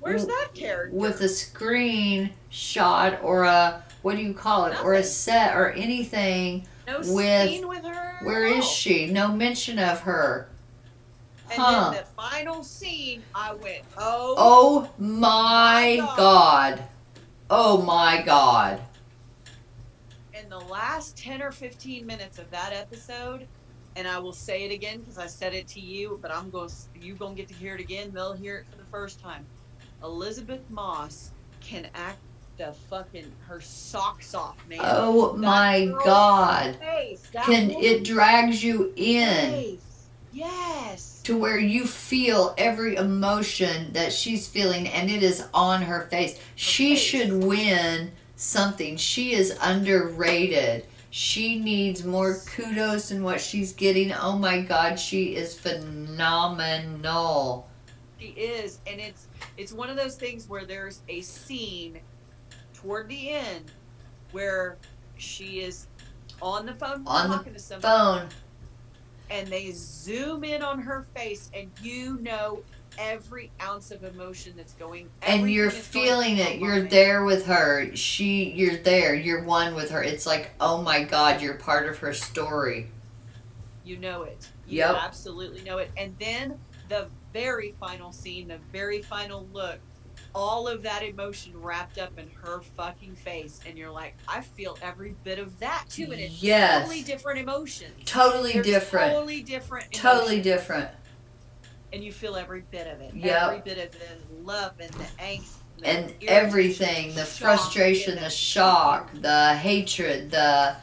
"Where's 0.00 0.26
that 0.26 0.50
character?" 0.54 0.94
with 0.96 1.20
a 1.22 1.28
screen 1.28 2.30
shot 2.50 3.20
or 3.22 3.44
a 3.44 3.82
what 4.02 4.16
do 4.16 4.22
you 4.22 4.34
call 4.34 4.66
it 4.66 4.84
or 4.84 4.94
a 4.94 5.02
set 5.02 5.56
or 5.56 5.72
anything. 5.72 6.66
No 6.86 6.98
with- 6.98 7.48
scene 7.50 7.68
with 7.68 7.84
her. 7.84 8.18
Where 8.22 8.44
is 8.46 8.64
she? 8.68 9.06
No 9.06 9.28
mention 9.32 9.78
of 9.78 10.00
her. 10.00 10.48
And 11.50 11.60
Huh? 11.62 11.90
then 11.90 12.02
the 12.02 12.08
final 12.22 12.64
scene, 12.64 13.22
I 13.34 13.54
went, 13.54 13.82
"Oh, 13.96 14.34
Oh 14.36 14.90
my 14.98 15.96
My 16.00 16.06
God. 16.06 16.16
god! 16.16 16.84
Oh 17.50 17.82
my 17.82 18.22
god! 18.22 18.80
in 20.34 20.50
the 20.50 20.58
last 20.58 21.16
10 21.16 21.40
or 21.40 21.50
15 21.50 22.04
minutes 22.04 22.38
of 22.38 22.48
that 22.50 22.70
episode 22.72 23.46
and 23.96 24.06
i 24.06 24.18
will 24.18 24.34
say 24.34 24.64
it 24.64 24.70
again 24.70 24.98
because 24.98 25.16
i 25.16 25.26
said 25.26 25.54
it 25.54 25.66
to 25.66 25.80
you 25.80 26.18
but 26.20 26.30
i'm 26.30 26.50
going 26.50 26.68
you 27.00 27.14
going 27.14 27.34
to 27.34 27.40
get 27.40 27.48
to 27.48 27.54
hear 27.54 27.74
it 27.74 27.80
again 27.80 28.10
they'll 28.12 28.34
hear 28.34 28.58
it 28.58 28.66
for 28.70 28.76
the 28.76 28.84
first 28.90 29.18
time 29.18 29.46
Elisabeth 30.04 30.60
Moss 30.68 31.30
can 31.62 31.88
act 31.94 32.18
the 32.56 32.72
fucking 32.88 33.30
her 33.46 33.60
socks 33.60 34.34
off 34.34 34.56
man 34.68 34.78
Oh 34.82 35.32
That 35.32 35.38
my 35.40 35.92
god! 36.04 36.78
Can 37.44 37.70
it 37.70 38.04
drags 38.04 38.62
you 38.64 38.92
in? 38.96 39.50
face. 39.52 40.06
yes 40.32 41.20
to 41.24 41.36
where 41.36 41.58
you 41.58 41.84
feel 41.86 42.54
every 42.56 42.94
emotion 42.96 43.92
that 43.92 44.12
she's 44.12 44.46
feeling 44.48 44.86
and 44.88 45.10
it 45.10 45.22
is 45.22 45.44
on 45.52 45.82
her 45.82 46.06
face. 46.10 46.38
she 46.54 46.90
face. 46.90 47.00
should 47.00 47.44
win 47.44 48.12
something. 48.36 48.96
She 48.96 49.32
is 49.32 49.56
underrated. 49.60 50.86
She 51.10 51.58
needs 51.58 52.04
more 52.04 52.36
kudos 52.46 53.08
than 53.08 53.22
what 53.24 53.40
she's 53.40 53.72
getting. 53.72 54.12
Oh 54.12 54.36
my 54.38 54.60
god, 54.60 55.00
she 55.00 55.34
is 55.34 55.58
phenomenal. 56.46 57.68
She 58.20 58.26
is, 58.28 58.78
and 58.86 59.00
it's 59.00 59.26
it's 59.56 59.72
one 59.72 59.88
of 59.90 59.96
those 59.96 60.16
things 60.16 60.48
where 60.48 60.64
there's 60.64 61.00
a 61.08 61.20
scene 61.22 61.98
toward 62.76 63.08
the 63.08 63.30
end 63.30 63.72
where 64.32 64.76
she 65.16 65.60
is 65.60 65.86
on 66.42 66.66
the 66.66 66.74
phone 66.74 67.02
On 67.06 67.30
the 67.30 67.36
talking 67.36 67.54
to 67.54 67.58
somebody, 67.58 67.82
Phone. 68.22 68.28
and 69.30 69.48
they 69.48 69.72
zoom 69.72 70.44
in 70.44 70.62
on 70.62 70.80
her 70.80 71.06
face, 71.14 71.50
and 71.54 71.70
you 71.82 72.18
know 72.20 72.60
every 72.98 73.50
ounce 73.62 73.90
of 73.90 74.04
emotion 74.04 74.52
that's 74.56 74.74
going. 74.74 75.08
And 75.22 75.50
you're 75.50 75.66
everything 75.66 75.80
that's 75.82 75.92
going 75.94 76.36
feeling 76.36 76.38
it. 76.38 76.58
You're 76.60 76.76
mind. 76.76 76.90
there 76.90 77.24
with 77.24 77.46
her. 77.46 77.94
She 77.96 78.50
you're 78.52 78.76
there. 78.76 79.14
You're 79.14 79.42
one 79.44 79.74
with 79.74 79.90
her. 79.90 80.02
It's 80.02 80.26
like, 80.26 80.50
oh 80.60 80.82
my 80.82 81.02
god, 81.04 81.40
you're 81.40 81.54
part 81.54 81.86
of 81.88 81.98
her 81.98 82.12
story. 82.12 82.88
You 83.84 83.96
know 83.98 84.22
it. 84.24 84.46
You 84.66 84.78
Yep. 84.78 84.96
absolutely 85.00 85.62
know 85.62 85.78
it. 85.78 85.90
And 85.96 86.14
then 86.18 86.58
the 86.88 87.06
very 87.32 87.74
final 87.80 88.12
scene, 88.12 88.48
the 88.48 88.58
very 88.72 89.00
final 89.02 89.46
look. 89.52 89.78
All 90.36 90.68
of 90.68 90.82
that 90.82 91.02
emotion 91.02 91.58
wrapped 91.58 91.96
up 91.96 92.18
in 92.18 92.28
her 92.42 92.60
fucking 92.76 93.14
face, 93.16 93.58
and 93.66 93.78
you're 93.78 93.90
like, 93.90 94.14
I 94.28 94.42
feel 94.42 94.76
every 94.82 95.16
bit 95.24 95.38
of 95.38 95.58
that 95.60 95.86
too, 95.88 96.12
and 96.12 96.20
it's 96.20 96.42
Yes. 96.42 96.82
totally 96.82 97.02
different 97.02 97.38
emotions. 97.40 97.94
Totally 98.04 98.60
different. 98.60 99.12
Totally 99.14 99.40
different. 99.42 99.90
Totally 99.94 100.42
different. 100.42 100.90
And 101.90 102.04
you 102.04 102.12
feel 102.12 102.36
every 102.36 102.60
bit 102.70 102.86
of 102.86 103.00
it. 103.00 103.14
Yep. 103.14 103.42
Every 103.42 103.60
bit 103.60 103.78
of 103.78 103.92
the 103.98 104.42
love 104.44 104.74
and 104.78 104.90
the 104.90 105.04
angst. 105.22 105.54
the 105.78 105.86
And 105.88 106.04
irritation, 106.10 106.28
everything 106.28 107.14
the 107.14 107.24
shock, 107.24 107.38
frustration, 107.38 108.16
the 108.16 108.28
shock, 108.28 109.10
the 109.14 109.54
hatred, 109.56 110.30
the 110.30 110.76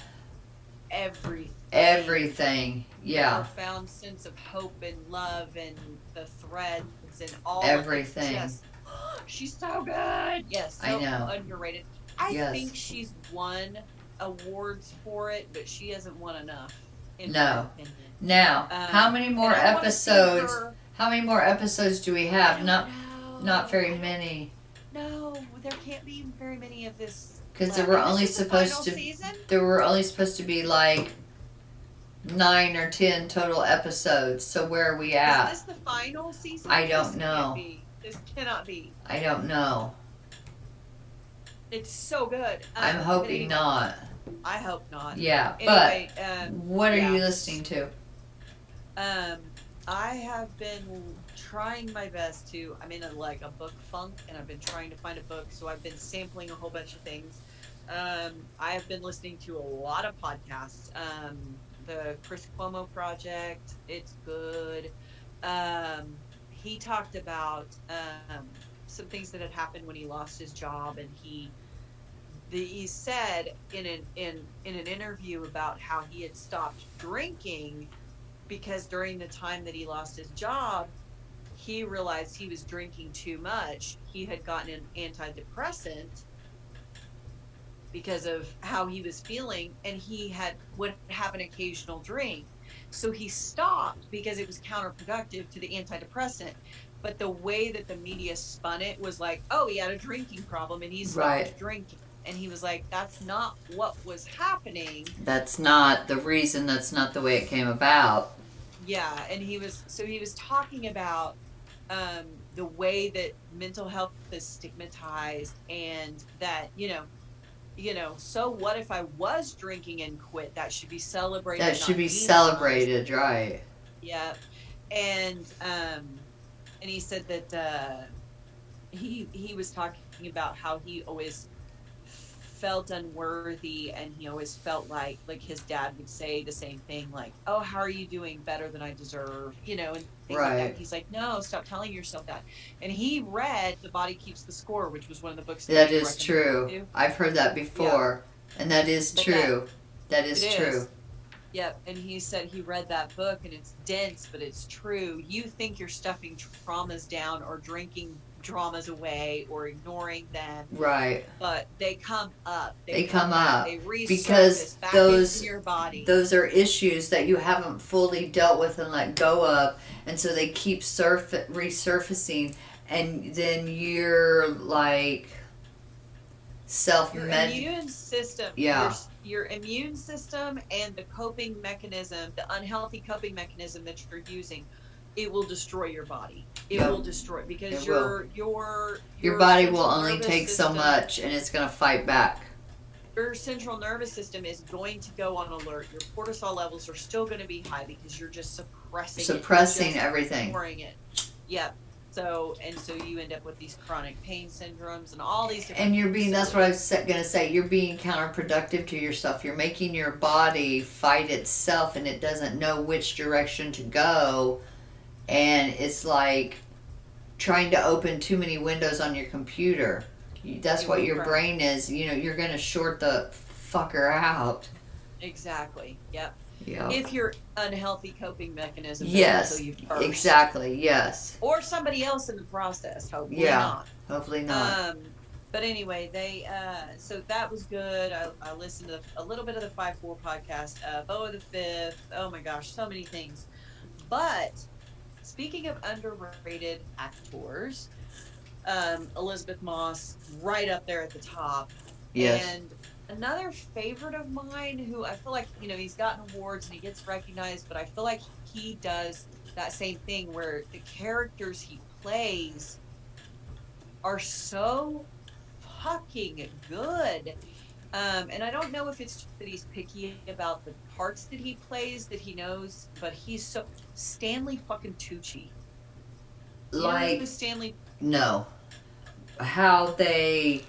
everything. 0.89 1.51
everything. 1.71 2.85
Yeah. 3.03 3.35
profound 3.43 3.87
sense 3.89 4.25
of 4.25 4.37
hope 4.39 4.81
and 4.81 4.95
love 5.09 5.55
and 5.57 5.75
the 6.15 6.25
threads 6.25 7.21
and 7.21 7.35
all 7.45 7.61
Everything. 7.63 8.33
she's 9.25 9.55
so 9.55 9.83
good. 9.83 10.45
Yes, 10.49 10.79
I 10.83 10.91
so 10.91 10.99
know. 10.99 11.29
underrated. 11.31 11.83
I 12.17 12.29
Yes. 12.29 12.51
think 12.51 12.75
she's 12.75 13.13
won 13.31 13.77
awards 14.19 14.93
for 15.03 15.31
it, 15.31 15.47
but 15.53 15.67
she 15.67 15.89
hasn't 15.89 16.15
won 16.17 16.35
enough. 16.35 16.73
In 17.19 17.31
No. 17.31 17.69
Now, 18.21 18.67
Um, 18.71 18.87
how 18.87 19.09
many 19.11 19.29
more 19.29 19.51
and 19.53 19.61
I 19.61 19.73
wanna 19.75 19.91
see 19.91 20.11
episodes? 20.11 20.75
How 20.97 21.09
many 21.09 21.21
more 21.21 21.41
episodes 21.43 21.99
do 21.99 22.13
we 22.13 22.27
have? 22.27 22.63
Not 22.63 22.87
know. 22.87 23.39
not 23.41 23.69
very 23.71 23.95
many. 23.97 24.51
No, 24.93 25.33
there 25.63 25.71
can't 25.85 26.05
be 26.05 26.23
very 26.39 26.55
many 26.57 26.85
of 26.85 26.97
this. 26.97 27.39
Because 27.51 27.75
there 27.75 27.85
were 27.85 27.97
only 27.99 28.25
supposed 28.25 28.83
to 28.83 28.91
Season? 28.91 29.35
there 29.47 29.63
were 29.63 29.83
only 29.83 30.03
supposed 30.03 30.37
to 30.37 30.43
be 30.43 30.63
like 30.63 31.11
nine 32.23 32.75
or 32.77 32.89
ten 32.89 33.27
total 33.27 33.63
episodes. 33.63 34.45
So 34.45 34.65
where 34.65 34.93
are 34.93 34.97
we 34.97 35.13
at? 35.13 35.51
Is 35.51 35.63
this 35.63 35.75
the 35.75 35.81
final 35.83 36.31
season? 36.33 36.71
I 36.71 36.87
don't 36.87 37.15
know. 37.17 37.53
be. 37.55 37.82
This 38.03 38.17
cannot 38.35 38.65
be. 38.65 38.91
I 39.07 39.19
don't 39.19 39.47
know. 39.47 39.95
It's 41.71 41.91
so 41.91 42.25
good. 42.27 42.59
I'm 42.75 42.97
Um, 42.97 43.03
hoping 43.03 43.47
not. 43.47 43.95
I 44.45 44.57
hope 44.57 44.83
not. 44.91 45.17
Yeah, 45.17 45.55
Anyway, 45.59 46.09
um, 46.17 46.49
but 46.49 46.63
what 46.65 46.91
are 46.91 46.97
yeah. 46.97 47.11
you 47.11 47.19
listening 47.19 47.63
to? 47.63 47.89
Um, 48.95 49.39
I 49.87 50.15
have 50.15 50.55
been 50.57 51.15
trying 51.35 51.91
my 51.93 52.07
best 52.07 52.47
to. 52.51 52.75
I'm 52.81 52.91
in 52.91 53.03
a 53.03 53.11
like 53.13 53.41
a 53.41 53.49
book 53.49 53.73
funk, 53.91 54.13
and 54.29 54.37
I've 54.37 54.47
been 54.47 54.59
trying 54.59 54.89
to 54.91 54.95
find 54.97 55.17
a 55.17 55.23
book. 55.23 55.47
So 55.49 55.67
I've 55.67 55.81
been 55.81 55.97
sampling 55.97 56.51
a 56.51 56.55
whole 56.55 56.69
bunch 56.69 56.93
of 56.93 56.99
things. 57.01 57.39
Um, 57.89 58.33
I 58.59 58.71
have 58.71 58.87
been 58.87 59.01
listening 59.01 59.37
to 59.39 59.57
a 59.57 59.59
lot 59.59 60.05
of 60.05 60.13
podcasts. 60.21 60.89
Um, 60.95 61.37
the 61.85 62.15
Chris 62.25 62.47
Cuomo 62.57 62.87
project, 62.93 63.73
it's 63.89 64.13
good. 64.25 64.89
Um, 65.43 66.15
he 66.63 66.77
talked 66.77 67.15
about 67.15 67.67
um, 67.89 68.47
some 68.87 69.05
things 69.07 69.31
that 69.31 69.41
had 69.41 69.51
happened 69.51 69.85
when 69.85 69.95
he 69.95 70.05
lost 70.05 70.39
his 70.39 70.53
job, 70.53 70.97
and 70.97 71.09
he 71.21 71.51
the, 72.51 72.63
he 72.63 72.87
said 72.87 73.53
in 73.73 73.85
an 73.85 74.01
in 74.15 74.39
in 74.65 74.75
an 74.75 74.87
interview 74.87 75.43
about 75.43 75.79
how 75.79 76.03
he 76.09 76.21
had 76.21 76.35
stopped 76.35 76.83
drinking 76.99 77.87
because 78.47 78.85
during 78.85 79.17
the 79.17 79.27
time 79.27 79.65
that 79.65 79.73
he 79.73 79.85
lost 79.85 80.15
his 80.17 80.27
job, 80.29 80.87
he 81.55 81.83
realized 81.83 82.35
he 82.35 82.47
was 82.47 82.63
drinking 82.63 83.11
too 83.11 83.37
much. 83.39 83.97
He 84.05 84.25
had 84.25 84.45
gotten 84.45 84.69
an 84.69 84.85
antidepressant 84.95 86.23
because 87.91 88.25
of 88.25 88.47
how 88.61 88.87
he 88.87 89.01
was 89.01 89.19
feeling, 89.21 89.73
and 89.83 89.97
he 89.97 90.29
had 90.29 90.55
would 90.77 90.93
have 91.07 91.35
an 91.35 91.41
occasional 91.41 91.99
drink. 91.99 92.45
So 92.93 93.11
he 93.11 93.27
stopped 93.27 94.07
because 94.11 94.37
it 94.37 94.47
was 94.47 94.61
counterproductive 94.61 95.49
to 95.51 95.59
the 95.59 95.69
antidepressant. 95.69 96.53
But 97.01 97.17
the 97.17 97.29
way 97.29 97.71
that 97.71 97.87
the 97.87 97.97
media 97.97 98.35
spun 98.35 98.81
it 98.81 98.99
was 98.99 99.19
like, 99.19 99.43
oh, 99.49 99.67
he 99.67 99.77
had 99.77 99.91
a 99.91 99.97
drinking 99.97 100.45
problem 100.45 100.83
and 100.83 100.93
he 100.93 101.03
stopped 101.03 101.27
Right. 101.27 101.57
drinking. 101.57 101.99
And 102.25 102.37
he 102.37 102.47
was 102.47 102.63
like, 102.63 102.85
that's 102.91 103.19
not 103.19 103.55
what 103.67 103.95
was 104.05 104.25
happening. 104.37 105.05
That's 105.23 105.59
not 105.59 106.07
the 106.07 106.17
reason. 106.17 106.65
That's 106.65 106.93
not 106.93 107.13
the 107.13 107.21
way 107.21 107.37
it 107.37 107.47
came 107.47 107.67
about. 107.67 108.31
Yeah, 108.79 109.25
and 109.29 109.41
he 109.41 109.57
was 109.57 109.83
so 109.87 110.05
he 110.05 110.19
was 110.19 110.33
talking 110.35 110.87
about 110.87 111.37
um, 111.89 112.25
the 112.53 112.65
way 112.65 113.09
that 113.09 113.31
mental 113.51 113.87
health 113.87 114.13
is 114.31 114.47
stigmatized, 114.47 115.59
and 115.69 116.23
that 116.39 116.69
you 116.75 116.89
know, 116.89 117.05
you 117.77 117.93
know. 117.93 118.13
So 118.17 118.49
what 118.49 118.77
if 118.77 118.91
I 118.91 119.03
was 119.17 119.53
drinking 119.53 120.01
and 120.03 120.19
quit? 120.19 120.53
That 120.55 120.71
should 120.71 120.89
be 120.89 120.99
celebrated. 120.99 121.65
That 121.65 121.77
should 121.77 121.97
be 121.97 122.07
demonized. 122.07 122.25
celebrated, 122.25 123.09
right? 123.09 123.61
Yep. 124.01 124.37
and 124.91 125.45
um, 125.61 126.07
and 126.81 126.89
he 126.89 126.99
said 126.99 127.27
that 127.27 127.53
uh, 127.53 128.03
he 128.91 129.27
he 129.31 129.53
was 129.55 129.71
talking 129.71 130.27
about 130.27 130.55
how 130.55 130.79
he 130.85 131.03
always 131.03 131.47
felt 132.63 132.91
unworthy 132.91 133.91
and 133.91 134.13
he 134.17 134.25
always 134.29 134.55
felt 134.55 134.87
like 134.87 135.17
like 135.27 135.41
his 135.41 135.59
dad 135.63 135.91
would 135.97 136.07
say 136.07 136.45
the 136.45 136.51
same 136.51 136.77
thing 136.87 137.11
like 137.11 137.33
oh 137.45 137.59
how 137.59 137.77
are 137.77 137.89
you 137.89 138.07
doing 138.07 138.39
better 138.45 138.69
than 138.69 138.81
i 138.81 138.93
deserve 138.93 139.53
you 139.65 139.75
know 139.75 139.91
and 139.91 140.05
things 140.29 140.39
like 140.39 140.39
Right. 140.39 140.57
that 140.69 140.77
he's 140.77 140.93
like 140.93 141.05
no 141.11 141.41
stop 141.41 141.65
telling 141.65 141.91
yourself 141.91 142.25
that 142.27 142.41
and 142.81 142.89
he 142.89 143.19
read 143.27 143.75
the 143.81 143.89
body 143.89 144.13
keeps 144.15 144.43
the 144.43 144.53
score 144.53 144.87
which 144.87 145.09
was 145.09 145.21
one 145.21 145.31
of 145.31 145.35
the 145.35 145.43
books 145.43 145.65
That 145.65 145.91
you 145.91 145.97
is 145.97 146.15
true. 146.15 146.69
to. 146.69 146.87
I've 146.95 147.15
heard 147.15 147.33
that 147.33 147.53
before, 147.53 148.23
and 148.57 148.71
that 148.71 148.87
is 148.87 149.11
But 149.11 149.23
true. 149.25 149.67
that 150.07 150.25
is 150.25 150.41
It 150.41 150.51
true. 150.53 150.87
Yep, 151.51 151.81
and 151.85 151.97
he 151.97 152.19
said 152.19 152.47
he 152.47 152.61
read 152.61 152.87
that 152.87 153.13
book 153.17 153.41
and 153.43 153.53
it's 153.53 153.73
dense, 153.85 154.27
but 154.31 154.41
it's 154.41 154.65
true. 154.67 155.21
You 155.27 155.43
think 155.43 155.79
you're 155.79 155.89
stuffing 155.89 156.37
traumas 156.37 157.07
down 157.09 157.43
or 157.43 157.57
drinking 157.57 158.15
dramas 158.47 158.89
away 158.89 159.47
or 159.49 159.67
ignoring 159.67 160.27
them, 160.33 160.67
Right. 160.73 161.25
but 161.39 161.65
they 161.79 161.95
come 161.95 162.29
up. 162.45 162.75
They 162.85 163.05
come 163.05 163.31
back, 163.31 163.49
up 163.61 163.65
They 163.67 163.77
resurface 163.77 164.07
because 164.07 164.73
back 164.75 164.91
those- 164.91 165.37
into 165.37 165.45
your 165.47 165.61
body. 165.61 166.03
Those 166.05 166.33
are 166.33 166.45
issues 166.45 167.09
that 167.09 167.25
you 167.25 167.37
haven't 167.37 167.79
fully 167.79 168.27
dealt 168.27 168.59
with 168.59 168.77
and 168.77 168.91
let 168.91 169.15
go 169.15 169.45
of, 169.47 169.79
and 170.05 170.19
so 170.19 170.35
they 170.35 170.49
keep 170.49 170.83
surf- 170.83 171.31
resurfacing, 171.49 172.53
and 172.89 173.33
then 173.33 173.67
you're 173.67 174.49
like 174.49 175.27
self 176.65 177.13
your 177.13 177.29
immune 177.29 177.87
system. 177.87 178.51
Yeah. 178.55 178.93
Your, 179.23 179.45
your 179.45 179.45
immune 179.45 179.95
system 179.95 180.59
and 180.71 180.95
the 180.95 181.03
coping 181.03 181.59
mechanism, 181.61 182.31
the 182.35 182.51
unhealthy 182.53 183.01
coping 183.07 183.33
mechanism 183.35 183.85
that 183.85 184.03
you're 184.11 184.21
using, 184.27 184.65
it 185.15 185.31
will 185.31 185.43
destroy 185.43 185.85
your 185.85 186.05
body. 186.05 186.45
It 186.69 186.77
Yep. 186.79 186.89
will 186.89 187.01
destroy 187.01 187.43
because 187.43 187.73
It 187.81 187.85
your 187.85 188.27
your 188.33 188.99
Your 189.21 189.37
body 189.37 189.67
will 189.69 189.79
only 189.81 190.19
take 190.19 190.49
so 190.49 190.73
much, 190.73 191.19
and 191.19 191.31
it's 191.31 191.49
gonna 191.49 191.69
fight 191.69 192.05
back. 192.05 192.41
your 193.15 193.35
central 193.35 193.77
nervous 193.77 194.11
system 194.11 194.43
is 194.43 194.61
going 194.61 194.99
to 194.99 195.11
go 195.11 195.37
on 195.37 195.51
alert. 195.51 195.85
Your 195.91 196.01
cortisol 196.15 196.55
levels 196.55 196.89
are 196.89 196.95
still 196.95 197.25
going 197.27 197.41
to 197.41 197.47
be 197.47 197.61
high 197.61 197.83
because 197.85 198.19
you're 198.19 198.27
just 198.29 198.55
suppressing. 198.55 199.23
Suppressing 199.23 199.93
just 199.93 200.03
everything. 200.03 200.47
ignoring 200.47 200.79
it. 200.79 200.95
Yep. 201.47 201.75
So 202.09 202.55
and 202.63 202.77
so 202.79 202.95
you 202.95 203.19
end 203.19 203.31
up 203.33 203.43
with 203.45 203.57
these 203.59 203.77
chronic 203.87 204.19
pain 204.23 204.47
syndromes 204.47 205.11
and 205.13 205.21
all 205.21 205.47
these. 205.47 205.67
Different 205.67 205.81
And 205.81 205.95
you're 205.95 206.09
being 206.09 206.31
that's 206.31 206.53
what 206.55 206.63
I 206.63 206.69
was 206.69 206.89
gonna 207.07 207.23
say, 207.23 207.51
you're 207.51 207.63
being 207.67 207.97
counterproductive 207.97 208.87
to 208.87 208.97
yourself. 208.97 209.43
You're 209.43 209.55
making 209.55 209.93
your 209.93 210.11
body 210.11 210.79
fight 210.81 211.29
itself 211.29 211.95
and 211.95 212.07
it 212.07 212.19
doesn't 212.21 212.57
know 212.57 212.81
which 212.81 213.15
direction 213.15 213.71
to 213.73 213.83
go. 213.83 214.61
And 215.29 215.73
it's 215.73 216.05
like 216.05 216.57
trying 217.37 217.71
to 217.71 217.83
open 217.85 218.19
too 218.19 218.37
many 218.37 218.57
windows 218.57 219.01
on 219.01 219.15
your 219.15 219.25
computer. 219.25 220.03
That's 220.61 220.87
what 220.87 221.03
your 221.03 221.23
brain 221.23 221.61
is. 221.61 221.91
You 221.91 222.07
know, 222.07 222.13
you're 222.13 222.35
gonna 222.35 222.57
short 222.57 222.99
the 222.99 223.31
fucker 223.71 224.11
out. 224.11 224.67
Exactly. 225.21 225.97
Yep. 226.11 226.35
Yeah. 226.65 226.89
If 226.91 227.11
your 227.11 227.33
unhealthy 227.57 228.13
coping 228.19 228.53
mechanism. 228.55 229.07
Yes, 229.07 229.59
you. 229.61 229.75
Exactly, 229.99 230.81
yes. 230.81 231.37
Or 231.41 231.61
somebody 231.61 232.03
else 232.03 232.29
in 232.29 232.35
the 232.37 232.43
process. 232.43 233.09
Hopefully 233.09 233.43
Yeah. 233.43 233.57
not. 233.57 233.87
Hopefully 234.07 234.43
not. 234.43 234.89
Um, 234.91 234.99
but 235.51 235.63
anyway, 235.63 236.09
they 236.11 236.45
uh, 236.45 236.93
so 236.97 237.21
that 237.27 237.49
was 237.51 237.63
good. 237.63 238.11
I, 238.11 238.29
I 238.41 238.53
listened 238.53 238.89
to 238.89 239.01
a 239.17 239.23
little 239.23 239.45
bit 239.45 239.55
of 239.55 239.61
the 239.61 239.69
Five 239.69 239.97
Four 239.99 240.17
podcast, 240.25 240.77
uh, 240.87 241.03
Bo 241.03 241.25
of 241.25 241.33
the 241.33 241.39
Fifth. 241.39 242.01
Oh 242.15 242.29
my 242.29 242.39
gosh, 242.39 242.71
so 242.71 242.87
many 242.87 243.03
things. 243.03 243.45
But 244.09 244.53
speaking 245.33 245.65
of 245.65 245.77
underrated 245.83 246.79
actors, 246.99 247.89
um, 248.67 249.07
Elisabeth 249.17 249.59
Moss 249.63 250.15
right 250.43 250.69
up 250.69 250.85
there 250.85 251.01
at 251.01 251.09
the 251.09 251.17
top. 251.17 251.71
yes. 252.13 252.47
And 252.53 252.69
another 253.09 253.51
favorite 253.51 254.13
of 254.13 254.31
mine, 254.31 254.77
who 254.77 255.05
I 255.05 255.15
feel 255.15 255.31
like 255.31 255.47
you 255.59 255.67
know 255.67 255.75
he's 255.75 255.95
gotten 255.95 256.23
awards 256.35 256.67
and 256.67 256.75
he 256.75 256.79
gets 256.79 257.07
recognized, 257.07 257.67
but 257.67 257.77
I 257.77 257.85
feel 257.85 258.03
like 258.03 258.21
he 258.53 258.75
does 258.75 259.25
that 259.55 259.73
same 259.73 259.97
thing 260.05 260.31
where 260.31 260.65
the 260.71 260.81
characters 260.85 261.59
he 261.59 261.79
plays 262.03 262.77
are 264.03 264.19
so 264.19 265.03
fucking 265.81 266.47
good. 266.69 267.33
Um, 267.93 268.29
and 268.31 268.43
I 268.43 268.49
don't 268.49 268.71
know 268.71 268.87
if 268.87 268.99
it's 268.99 269.27
that 269.37 269.47
he's 269.47 269.65
picky 269.65 270.17
about 270.27 270.65
the 270.65 270.73
parts 270.97 271.25
that 271.25 271.39
he 271.39 271.53
plays 271.69 272.07
that 272.07 272.19
he 272.19 272.33
knows, 272.33 272.87
but 272.99 273.13
he's 273.13 273.45
so 273.45 273.65
Stanley 273.93 274.59
fucking 274.67 274.95
Tucci. 274.95 275.49
Like 276.71 277.27
Stanley 277.27 277.75
no. 278.01 278.47
how 279.39 279.87
they 279.91 280.63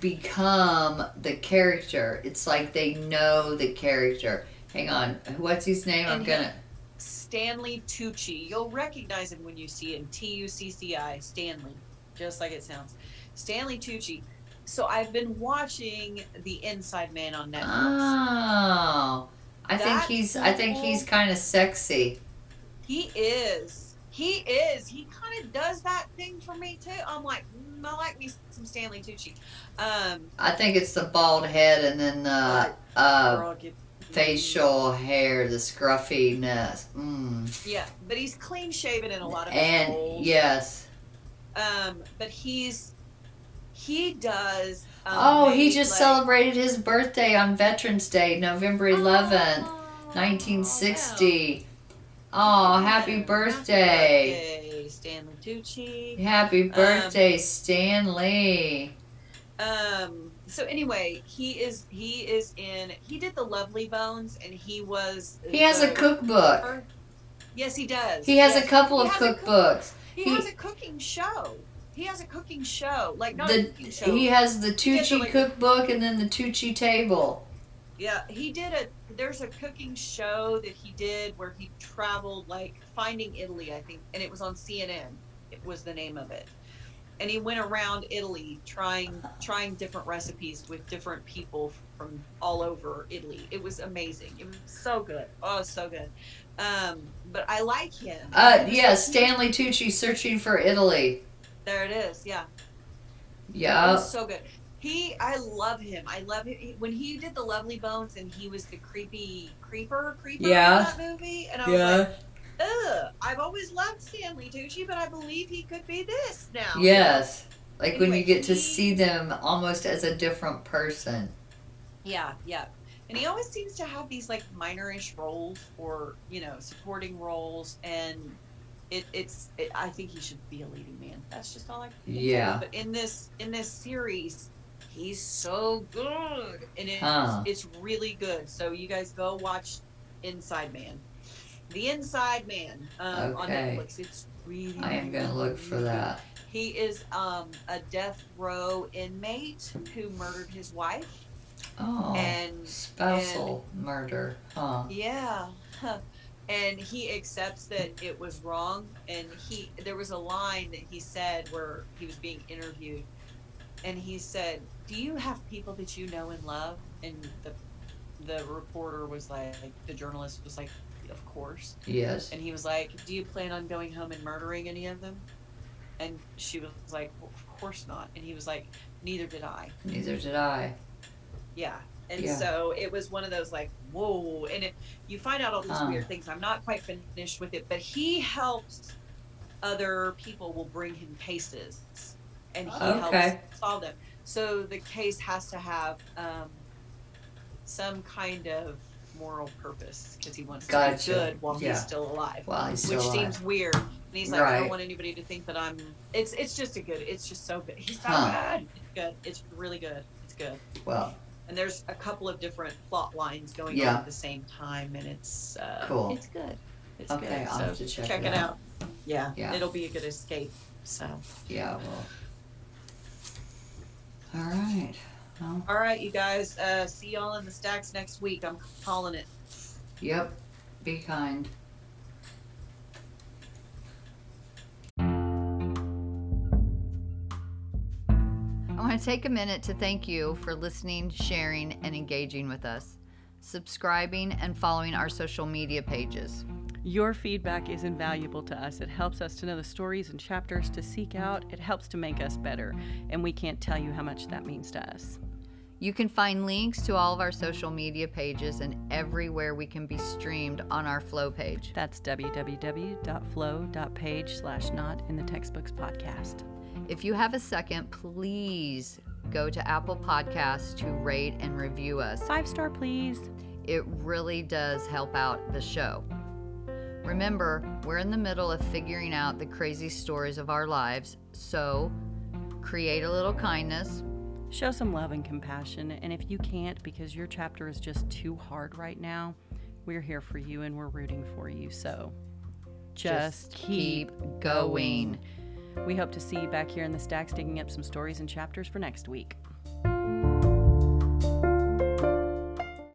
become 0.00 1.06
the 1.22 1.36
character. 1.36 2.20
It's 2.24 2.46
like 2.46 2.74
they 2.74 2.94
know 2.94 3.54
the 3.54 3.72
character. 3.72 4.46
Hang 4.74 4.90
on, 4.90 5.14
what's 5.38 5.64
his 5.64 5.86
name? 5.86 6.06
I'm 6.06 6.24
gonna. 6.24 6.52
Stanley 6.98 7.82
Tucci. 7.86 8.50
You'll 8.50 8.70
recognize 8.70 9.32
him 9.32 9.42
when 9.42 9.56
you 9.56 9.66
see 9.66 9.96
him. 9.96 10.06
T 10.12 10.34
U 10.34 10.48
C 10.48 10.70
C 10.70 10.94
I. 10.94 11.20
Stanley, 11.20 11.74
just 12.14 12.38
like 12.38 12.52
it 12.52 12.62
sounds. 12.62 12.96
Stanley 13.34 13.78
Tucci. 13.78 14.22
So 14.64 14.86
I've 14.86 15.12
been 15.12 15.38
watching 15.38 16.22
The 16.42 16.64
Inside 16.64 17.12
Man 17.12 17.34
on 17.34 17.52
Netflix. 17.52 17.64
Oh, 17.66 19.28
I 19.66 19.76
think 19.76 20.02
he's. 20.02 20.36
I 20.36 20.52
think 20.52 20.76
he's 20.78 21.02
kind 21.02 21.30
of 21.30 21.38
sexy. 21.38 22.20
He 22.86 23.10
is. 23.14 23.94
He 24.10 24.38
is. 24.40 24.86
He 24.86 25.06
kind 25.10 25.44
of 25.44 25.52
does 25.52 25.82
that 25.82 26.06
thing 26.16 26.40
for 26.40 26.54
me 26.54 26.78
too. 26.82 26.90
I'm 27.06 27.24
like, 27.24 27.44
mm, 27.56 27.84
I 27.84 27.96
like 27.96 28.18
me 28.18 28.30
some 28.50 28.64
Stanley 28.64 29.00
Tucci. 29.00 29.34
Um, 29.78 30.20
I 30.38 30.52
think 30.52 30.76
it's 30.76 30.92
the 30.94 31.04
bald 31.04 31.46
head 31.46 31.84
and 31.84 31.98
then 31.98 32.22
the 32.22 32.72
uh, 32.96 33.54
facial 34.00 34.92
hair, 34.92 35.48
the 35.48 35.58
scruffiness. 35.58 36.86
Mm. 36.96 37.66
Yeah, 37.66 37.86
but 38.06 38.16
he's 38.16 38.36
clean 38.36 38.70
shaven 38.70 39.10
in 39.10 39.20
a 39.20 39.28
lot 39.28 39.48
of 39.48 39.54
And 39.54 39.92
roles. 39.92 40.24
yes. 40.24 40.86
Um, 41.56 42.02
but 42.18 42.28
he's 42.28 42.93
he 43.74 44.14
does. 44.14 44.84
Um, 45.04 45.12
Oh, 45.18 45.50
he 45.50 45.70
just 45.70 45.90
like- 45.90 45.98
celebrated 45.98 46.54
his 46.56 46.78
birthday 46.78 47.34
on 47.36 47.56
Veterans 47.56 48.08
Day, 48.08 48.40
November 48.40 48.88
11th, 48.88 49.66
Oh, 49.66 50.12
1960. 50.14 51.66
Oh, 52.32 52.36
wow. 52.38 52.80
happy 52.80 53.20
birthday. 53.20 54.62
birthday, 54.62 54.88
Stanley 54.88 55.34
Tucci. 55.42 56.18
Happy 56.18 56.68
birthday, 56.68 57.36
Stanley. 57.36 58.96
Um. 59.58 60.30
So 60.46 60.64
anyway, 60.64 61.22
he 61.26 61.52
is 61.52 61.84
he 61.90 62.20
is 62.22 62.52
in 62.56 62.92
he 63.00 63.18
did 63.18 63.34
the 63.34 63.42
Lovely 63.42 63.88
Bones 63.88 64.38
and 64.44 64.52
he 64.52 64.80
was 64.82 65.38
He 65.48 65.58
has 65.58 65.80
a 65.82 65.90
cookbook. 65.90 66.82
Yes, 67.56 67.74
he 67.76 67.86
does. 67.86 68.26
He 68.26 68.36
has 68.38 68.54
Yes, 68.54 68.64
a 68.64 68.68
couple 68.68 69.00
he 69.02 69.08
of 69.08 69.14
a 69.14 69.18
cook- 69.18 69.40
cookbooks. 69.44 69.92
He, 70.16 70.24
He- 70.24 70.34
has 70.34 70.46
a 70.46 70.52
cooking 70.52 70.98
show. 70.98 71.56
He 71.94 72.04
has 72.04 72.20
a 72.20 72.26
cooking 72.26 72.62
show, 72.62 73.14
like 73.18 73.36
not 73.36 73.50
a 73.50 73.56
The, 73.62 73.64
cooking 73.68 73.90
show. 73.90 74.14
he 74.14 74.26
has 74.26 74.60
the 74.60 74.68
a, 74.70 74.72
Tucci 74.72 75.18
like- 75.20 75.30
cookbook 75.32 75.88
and 75.88 76.02
then 76.02 76.18
the 76.18 76.26
Tucci 76.26 76.74
table. 76.74 77.46
Yeah, 77.98 78.22
he 78.28 78.50
did 78.50 78.72
a. 78.72 78.86
There's 79.16 79.40
a 79.40 79.46
cooking 79.46 79.94
show 79.94 80.58
that 80.64 80.72
he 80.72 80.90
did 80.92 81.38
where 81.38 81.54
he 81.56 81.70
traveled, 81.78 82.48
like 82.48 82.74
Finding 82.96 83.36
Italy, 83.36 83.72
I 83.72 83.82
think, 83.82 84.00
and 84.12 84.20
it 84.22 84.28
was 84.30 84.40
on 84.40 84.56
CNN. 84.56 85.06
It 85.52 85.64
was 85.64 85.82
the 85.84 85.94
name 85.94 86.18
of 86.18 86.32
it, 86.32 86.48
and 87.20 87.30
he 87.30 87.38
went 87.38 87.60
around 87.60 88.06
Italy 88.10 88.58
trying 88.66 89.22
trying 89.40 89.76
different 89.76 90.08
recipes 90.08 90.64
with 90.68 90.84
different 90.90 91.24
people 91.24 91.72
from 91.96 92.18
all 92.42 92.62
over 92.62 93.06
Italy. 93.10 93.46
It 93.52 93.62
was 93.62 93.78
amazing. 93.78 94.32
It 94.40 94.46
was 94.48 94.56
so 94.66 95.00
good. 95.00 95.26
Oh, 95.40 95.62
so 95.62 95.88
good. 95.88 96.10
Um, 96.58 97.00
but 97.30 97.44
I 97.48 97.60
like 97.60 97.94
him. 97.94 98.26
Uh, 98.32 98.64
yeah, 98.68 98.94
Stanley 98.96 99.50
Tucci 99.50 99.92
searching 99.92 100.40
for 100.40 100.58
Italy. 100.58 101.22
There 101.64 101.84
it 101.84 101.90
is. 101.90 102.24
Yeah. 102.26 102.44
Yeah. 103.52 103.96
so 103.96 104.26
good. 104.26 104.40
He, 104.80 105.16
I 105.18 105.36
love 105.38 105.80
him. 105.80 106.04
I 106.06 106.20
love 106.20 106.44
him 106.44 106.74
when 106.78 106.92
he 106.92 107.16
did 107.16 107.34
the 107.34 107.42
Lovely 107.42 107.78
Bones 107.78 108.16
and 108.16 108.30
he 108.32 108.48
was 108.48 108.66
the 108.66 108.76
creepy 108.78 109.50
creeper 109.62 110.16
creeper 110.20 110.46
Yeah. 110.48 110.78
in 110.92 110.98
that 110.98 111.10
movie, 111.10 111.48
and 111.52 111.62
I 111.62 111.70
was 111.70 111.80
like, 112.08 112.08
ugh. 112.60 113.12
I've 113.22 113.38
always 113.38 113.72
loved 113.72 114.02
Stanley 114.02 114.50
Tucci, 114.52 114.86
but 114.86 114.98
I 114.98 115.08
believe 115.08 115.48
he 115.48 115.62
could 115.62 115.86
be 115.86 116.02
this 116.02 116.48
now. 116.54 116.74
Yes. 116.78 117.46
Like 117.80 117.98
when 117.98 118.12
you 118.12 118.22
get 118.24 118.42
to 118.44 118.54
he- 118.54 118.60
see 118.60 118.94
them 118.94 119.32
almost 119.42 119.86
as 119.86 120.04
a 120.04 120.14
different 120.14 120.64
person. 120.64 121.28
Yeah, 122.04 122.32
yeah. 122.44 122.66
And 123.08 123.16
he 123.18 123.26
always 123.26 123.48
seems 123.48 123.74
to 123.76 123.84
have 123.84 124.08
these 124.08 124.28
like 124.28 124.42
minorish 124.58 125.16
roles 125.16 125.58
or 125.78 126.14
you 126.30 126.40
know 126.42 126.54
supporting 126.58 127.18
roles, 127.18 127.78
and 127.84 128.18
it, 128.90 129.04
it's. 129.12 129.48
It, 129.58 129.70
I 129.74 129.88
think 129.88 130.10
he 130.10 130.20
should 130.20 130.38
be 130.50 130.62
a 130.62 130.66
leading 130.68 130.98
man. 131.00 131.22
That's 131.30 131.52
just 131.54 131.68
all 131.70 131.82
I 131.82 131.88
can. 131.88 131.94
Yeah. 132.06 132.58
But 132.60 132.74
in 132.74 132.92
this 132.92 133.30
in 133.38 133.50
this 133.50 133.70
series, 133.70 134.50
he's 134.90 135.20
so 135.20 135.84
good, 135.90 136.60
and 136.76 136.88
it's 136.88 137.00
Huh. 137.00 137.42
it's 137.46 137.66
really 137.80 138.16
good. 138.20 138.48
So 138.48 138.72
you 138.72 138.86
guys 138.88 139.12
go 139.12 139.36
watch 139.36 139.76
Inside 140.22 140.72
Man, 140.72 140.98
The 141.70 141.88
Inside 141.90 142.46
Man 142.46 142.86
um, 143.00 143.36
on 143.36 143.48
Netflix. 143.48 143.98
It's 143.98 144.26
really. 144.46 144.78
I 144.80 144.92
am 144.94 145.10
gonna 145.10 145.34
look 145.34 145.58
for 145.58 145.80
that. 145.80 146.20
He 146.50 146.68
is 146.68 147.04
um, 147.10 147.50
a 147.68 147.80
death 147.90 148.22
row 148.38 148.86
inmate 148.92 149.72
who 149.94 150.08
murdered 150.10 150.50
his 150.50 150.72
wife. 150.72 151.24
Oh. 151.80 152.14
And- 152.16 152.66
spousal 152.68 153.64
murder. 153.74 154.36
Huh. 154.54 154.84
Yeah. 154.88 155.46
And 156.48 156.78
he 156.78 157.10
accepts 157.12 157.66
that 157.66 158.02
it 158.02 158.18
was 158.18 158.40
wrong. 158.40 158.86
And 159.08 159.26
he, 159.48 159.70
there 159.84 159.96
was 159.96 160.10
a 160.10 160.18
line 160.18 160.70
that 160.72 160.82
he 160.90 161.00
said 161.00 161.48
where 161.50 161.84
he 161.98 162.06
was 162.06 162.16
being 162.16 162.42
interviewed, 162.48 163.04
and 163.84 163.98
he 163.98 164.18
said, 164.18 164.60
"Do 164.86 164.94
you 164.94 165.16
have 165.16 165.46
people 165.48 165.74
that 165.74 165.96
you 165.96 166.06
know 166.08 166.30
and 166.30 166.42
love?" 166.44 166.78
And 167.02 167.16
the, 167.42 167.52
the 168.24 168.44
reporter 168.46 169.06
was 169.06 169.30
like, 169.30 169.54
the 169.86 169.94
journalist 169.94 170.40
was 170.44 170.56
like, 170.56 170.70
"Of 171.10 171.24
course." 171.26 171.76
Yes. 171.86 172.32
And 172.32 172.40
he 172.40 172.52
was 172.52 172.64
like, 172.64 173.04
"Do 173.06 173.14
you 173.14 173.24
plan 173.24 173.52
on 173.52 173.66
going 173.66 173.92
home 173.92 174.12
and 174.12 174.22
murdering 174.22 174.68
any 174.68 174.86
of 174.86 175.00
them?" 175.00 175.20
And 176.00 176.18
she 176.36 176.60
was 176.60 176.70
like, 176.92 177.12
well, 177.20 177.30
"Of 177.34 177.46
course 177.60 177.86
not." 177.86 178.08
And 178.16 178.24
he 178.24 178.34
was 178.34 178.46
like, 178.46 178.66
"Neither 179.02 179.26
did 179.26 179.44
I." 179.44 179.70
Neither 179.84 180.16
did 180.16 180.34
I. 180.34 180.74
Yeah. 181.54 181.78
And 182.10 182.22
Yeah. 182.22 182.36
so 182.36 182.74
it 182.76 182.90
was 182.92 183.10
one 183.10 183.24
of 183.24 183.30
those 183.30 183.50
like, 183.52 183.70
whoa. 183.92 184.46
And 184.52 184.64
it, 184.64 184.74
you 185.06 185.18
find 185.18 185.42
out 185.42 185.54
all 185.54 185.62
these 185.62 185.80
weird 185.88 186.06
things. 186.06 186.28
I'm 186.28 186.40
not 186.40 186.64
quite 186.64 186.82
finished 186.82 187.40
with 187.40 187.54
it, 187.54 187.66
but 187.68 187.78
he 187.78 188.20
helps 188.20 188.92
other 189.62 190.14
people 190.18 190.52
will 190.52 190.66
bring 190.66 190.94
him 190.94 191.14
cases 191.18 192.16
and 192.54 192.68
he 192.68 192.74
Okay. 192.74 192.98
helps 193.38 193.58
solve 193.58 193.82
them. 193.82 193.94
So 194.24 194.62
the 194.62 194.78
case 194.80 195.18
has 195.20 195.48
to 195.50 195.58
have 195.58 195.96
um, 196.16 196.50
some 197.64 198.02
kind 198.02 198.46
of 198.46 198.78
moral 199.16 199.48
purpose 199.62 200.16
because 200.18 200.36
he 200.36 200.42
wants 200.44 200.66
to 200.66 200.72
Gotcha. 200.72 201.10
be 201.10 201.14
good 201.14 201.40
while 201.40 201.60
Yeah. 201.60 201.70
he's 201.70 201.80
still 201.82 202.10
alive. 202.12 202.44
He's 202.70 202.82
still 202.82 202.98
Which 202.98 203.06
alive. 203.06 203.34
seems 203.34 203.40
weird. 203.40 203.74
And 203.74 203.86
he's 204.12 204.30
like, 204.30 204.42
I 204.42 204.60
don't 204.60 204.68
want 204.68 204.82
anybody 204.82 205.14
to 205.14 205.24
think 205.24 205.46
that 205.46 205.56
I'm. 205.56 205.76
It's 206.12 206.32
it's 206.34 206.54
just 206.54 206.76
a 206.76 206.82
good. 206.82 207.00
It's 207.00 207.26
just 207.28 207.46
so 207.46 207.60
good. 207.60 207.76
He's 207.78 208.02
not 208.04 208.32
Huh. 208.32 208.58
good. 208.58 208.68
It's 208.76 208.90
good. 208.94 209.16
It's 209.24 209.44
really 209.50 209.78
good. 209.78 210.04
It's 210.22 210.34
good 210.34 210.60
Well, 210.84 211.14
and 211.48 211.56
there's 211.56 211.84
a 211.88 211.94
couple 211.94 212.28
of 212.28 212.40
different 212.40 212.74
plot 212.88 213.14
lines 213.14 213.52
going 213.52 213.76
Yeah. 213.76 213.90
on 213.90 213.96
at 213.96 214.06
the 214.06 214.12
same 214.12 214.44
time, 214.44 214.94
and 214.96 215.06
it's 215.06 215.56
uh, 215.56 215.84
Cool. 215.86 216.12
It's 216.14 216.26
good. 216.28 216.56
It's 216.98 217.10
Okay, 217.12 217.26
good. 217.26 217.48
I'll 217.48 217.58
so 217.58 217.64
have 217.64 217.76
to 217.78 217.86
check 217.86 218.06
check 218.06 218.20
it 218.22 218.26
it 218.28 218.34
out. 218.34 218.58
out. 218.80 218.88
Yeah, 219.06 219.32
Yeah. 219.36 219.52
it'll 219.54 219.70
be 219.70 219.84
a 219.84 219.88
good 219.88 220.04
escape. 220.04 220.52
So, 220.84 221.06
yeah, 221.48 221.76
well. 221.76 222.06
All 224.36 224.50
right. 224.50 224.94
Well, 225.40 225.62
all 225.68 225.76
right, 225.76 226.00
you 226.00 226.10
guys. 226.10 226.58
Uh, 226.58 226.86
see 226.86 227.10
y'all 227.10 227.34
in 227.36 227.44
the 227.44 227.50
stacks 227.50 227.92
next 227.94 228.20
week. 228.22 228.44
I'm 228.44 228.58
calling 228.84 229.14
it. 229.14 229.26
yep. 230.00 230.32
Be 230.84 230.98
kind. 230.98 231.48
Want 238.94 239.02
to 239.02 239.10
take 239.10 239.24
a 239.24 239.28
minute 239.28 239.60
to 239.60 239.74
thank 239.74 240.06
you 240.06 240.36
for 240.36 240.54
listening, 240.54 241.10
sharing, 241.10 241.72
and 241.82 241.96
engaging 241.96 242.48
with 242.48 242.64
us, 242.64 242.98
subscribing, 243.40 244.30
and 244.34 244.56
following 244.56 244.94
our 244.94 245.08
social 245.08 245.44
media 245.44 245.82
pages. 245.82 246.44
Your 246.84 247.12
feedback 247.12 247.68
is 247.68 247.82
invaluable 247.82 248.44
to 248.44 248.54
us. 248.54 248.80
It 248.80 248.88
helps 248.88 249.20
us 249.20 249.34
to 249.34 249.46
know 249.46 249.56
the 249.56 249.64
stories 249.64 250.10
and 250.10 250.20
chapters 250.20 250.70
to 250.70 250.80
seek 250.80 251.16
out. 251.16 251.44
It 251.50 251.58
helps 251.58 251.88
to 251.88 251.96
make 251.96 252.20
us 252.20 252.36
better. 252.36 252.72
And 253.10 253.20
we 253.20 253.32
can't 253.32 253.60
tell 253.60 253.78
you 253.78 253.90
how 253.90 254.04
much 254.04 254.28
that 254.28 254.46
means 254.46 254.70
to 254.70 254.94
us. 254.94 255.18
You 255.80 255.92
can 255.92 256.08
find 256.08 256.46
links 256.46 256.80
to 256.82 256.94
all 256.94 257.14
of 257.14 257.20
our 257.20 257.32
social 257.32 257.72
media 257.72 258.06
pages 258.06 258.60
and 258.60 258.76
everywhere 258.92 259.56
we 259.56 259.66
can 259.66 259.88
be 259.88 259.98
streamed 259.98 260.62
on 260.70 260.86
our 260.86 261.00
Flow 261.00 261.32
page. 261.32 261.72
That's 261.74 262.00
www.flow.page 262.00 264.36
slash 264.36 264.70
not 264.70 265.02
in 265.08 265.16
the 265.16 265.24
textbooks 265.24 265.72
podcast. 265.72 266.44
If 266.88 267.04
you 267.04 267.14
have 267.14 267.34
a 267.34 267.40
second, 267.40 267.90
please 267.90 269.00
go 269.30 269.48
to 269.48 269.68
Apple 269.68 269.96
Podcasts 269.96 270.76
to 270.76 270.86
rate 270.86 271.34
and 271.40 271.56
review 271.56 272.00
us. 272.00 272.22
Five 272.22 272.46
star, 272.46 272.70
please. 272.70 273.30
It 273.64 273.84
really 273.86 274.42
does 274.42 274.86
help 274.86 275.14
out 275.14 275.52
the 275.52 275.60
show. 275.60 276.04
Remember, 277.04 277.62
we're 277.84 277.98
in 277.98 278.10
the 278.10 278.16
middle 278.16 278.50
of 278.50 278.60
figuring 278.66 279.14
out 279.14 279.38
the 279.38 279.46
crazy 279.46 279.88
stories 279.88 280.38
of 280.38 280.50
our 280.50 280.66
lives, 280.66 281.16
so 281.32 281.90
create 282.62 283.02
a 283.02 283.10
little 283.10 283.34
kindness. 283.34 284.02
Show 284.50 284.70
some 284.70 284.92
love 284.92 285.12
and 285.12 285.24
compassion. 285.24 285.90
And 285.90 286.12
if 286.12 286.30
you 286.30 286.38
can't 286.38 286.82
because 286.82 287.14
your 287.14 287.26
chapter 287.26 287.68
is 287.68 287.80
just 287.80 288.08
too 288.08 288.36
hard 288.36 288.78
right 288.78 289.00
now, 289.00 289.34
we're 289.84 290.00
here 290.00 290.20
for 290.20 290.38
you 290.38 290.62
and 290.62 290.76
we're 290.76 290.88
rooting 290.88 291.24
for 291.34 291.48
you. 291.48 291.70
So 291.70 292.12
just, 292.94 293.52
keep 293.52 294.12
going. 294.40 295.18
We 295.86 295.94
hope 295.94 296.12
to 296.12 296.20
see 296.20 296.40
you 296.40 296.48
back 296.48 296.70
here 296.70 296.84
in 296.84 296.92
the 296.92 296.98
stacks 296.98 297.32
digging 297.32 297.60
up 297.60 297.70
some 297.70 297.82
stories 297.82 298.20
and 298.20 298.28
chapters 298.28 298.68
for 298.68 298.78
next 298.78 299.08
week. 299.08 299.36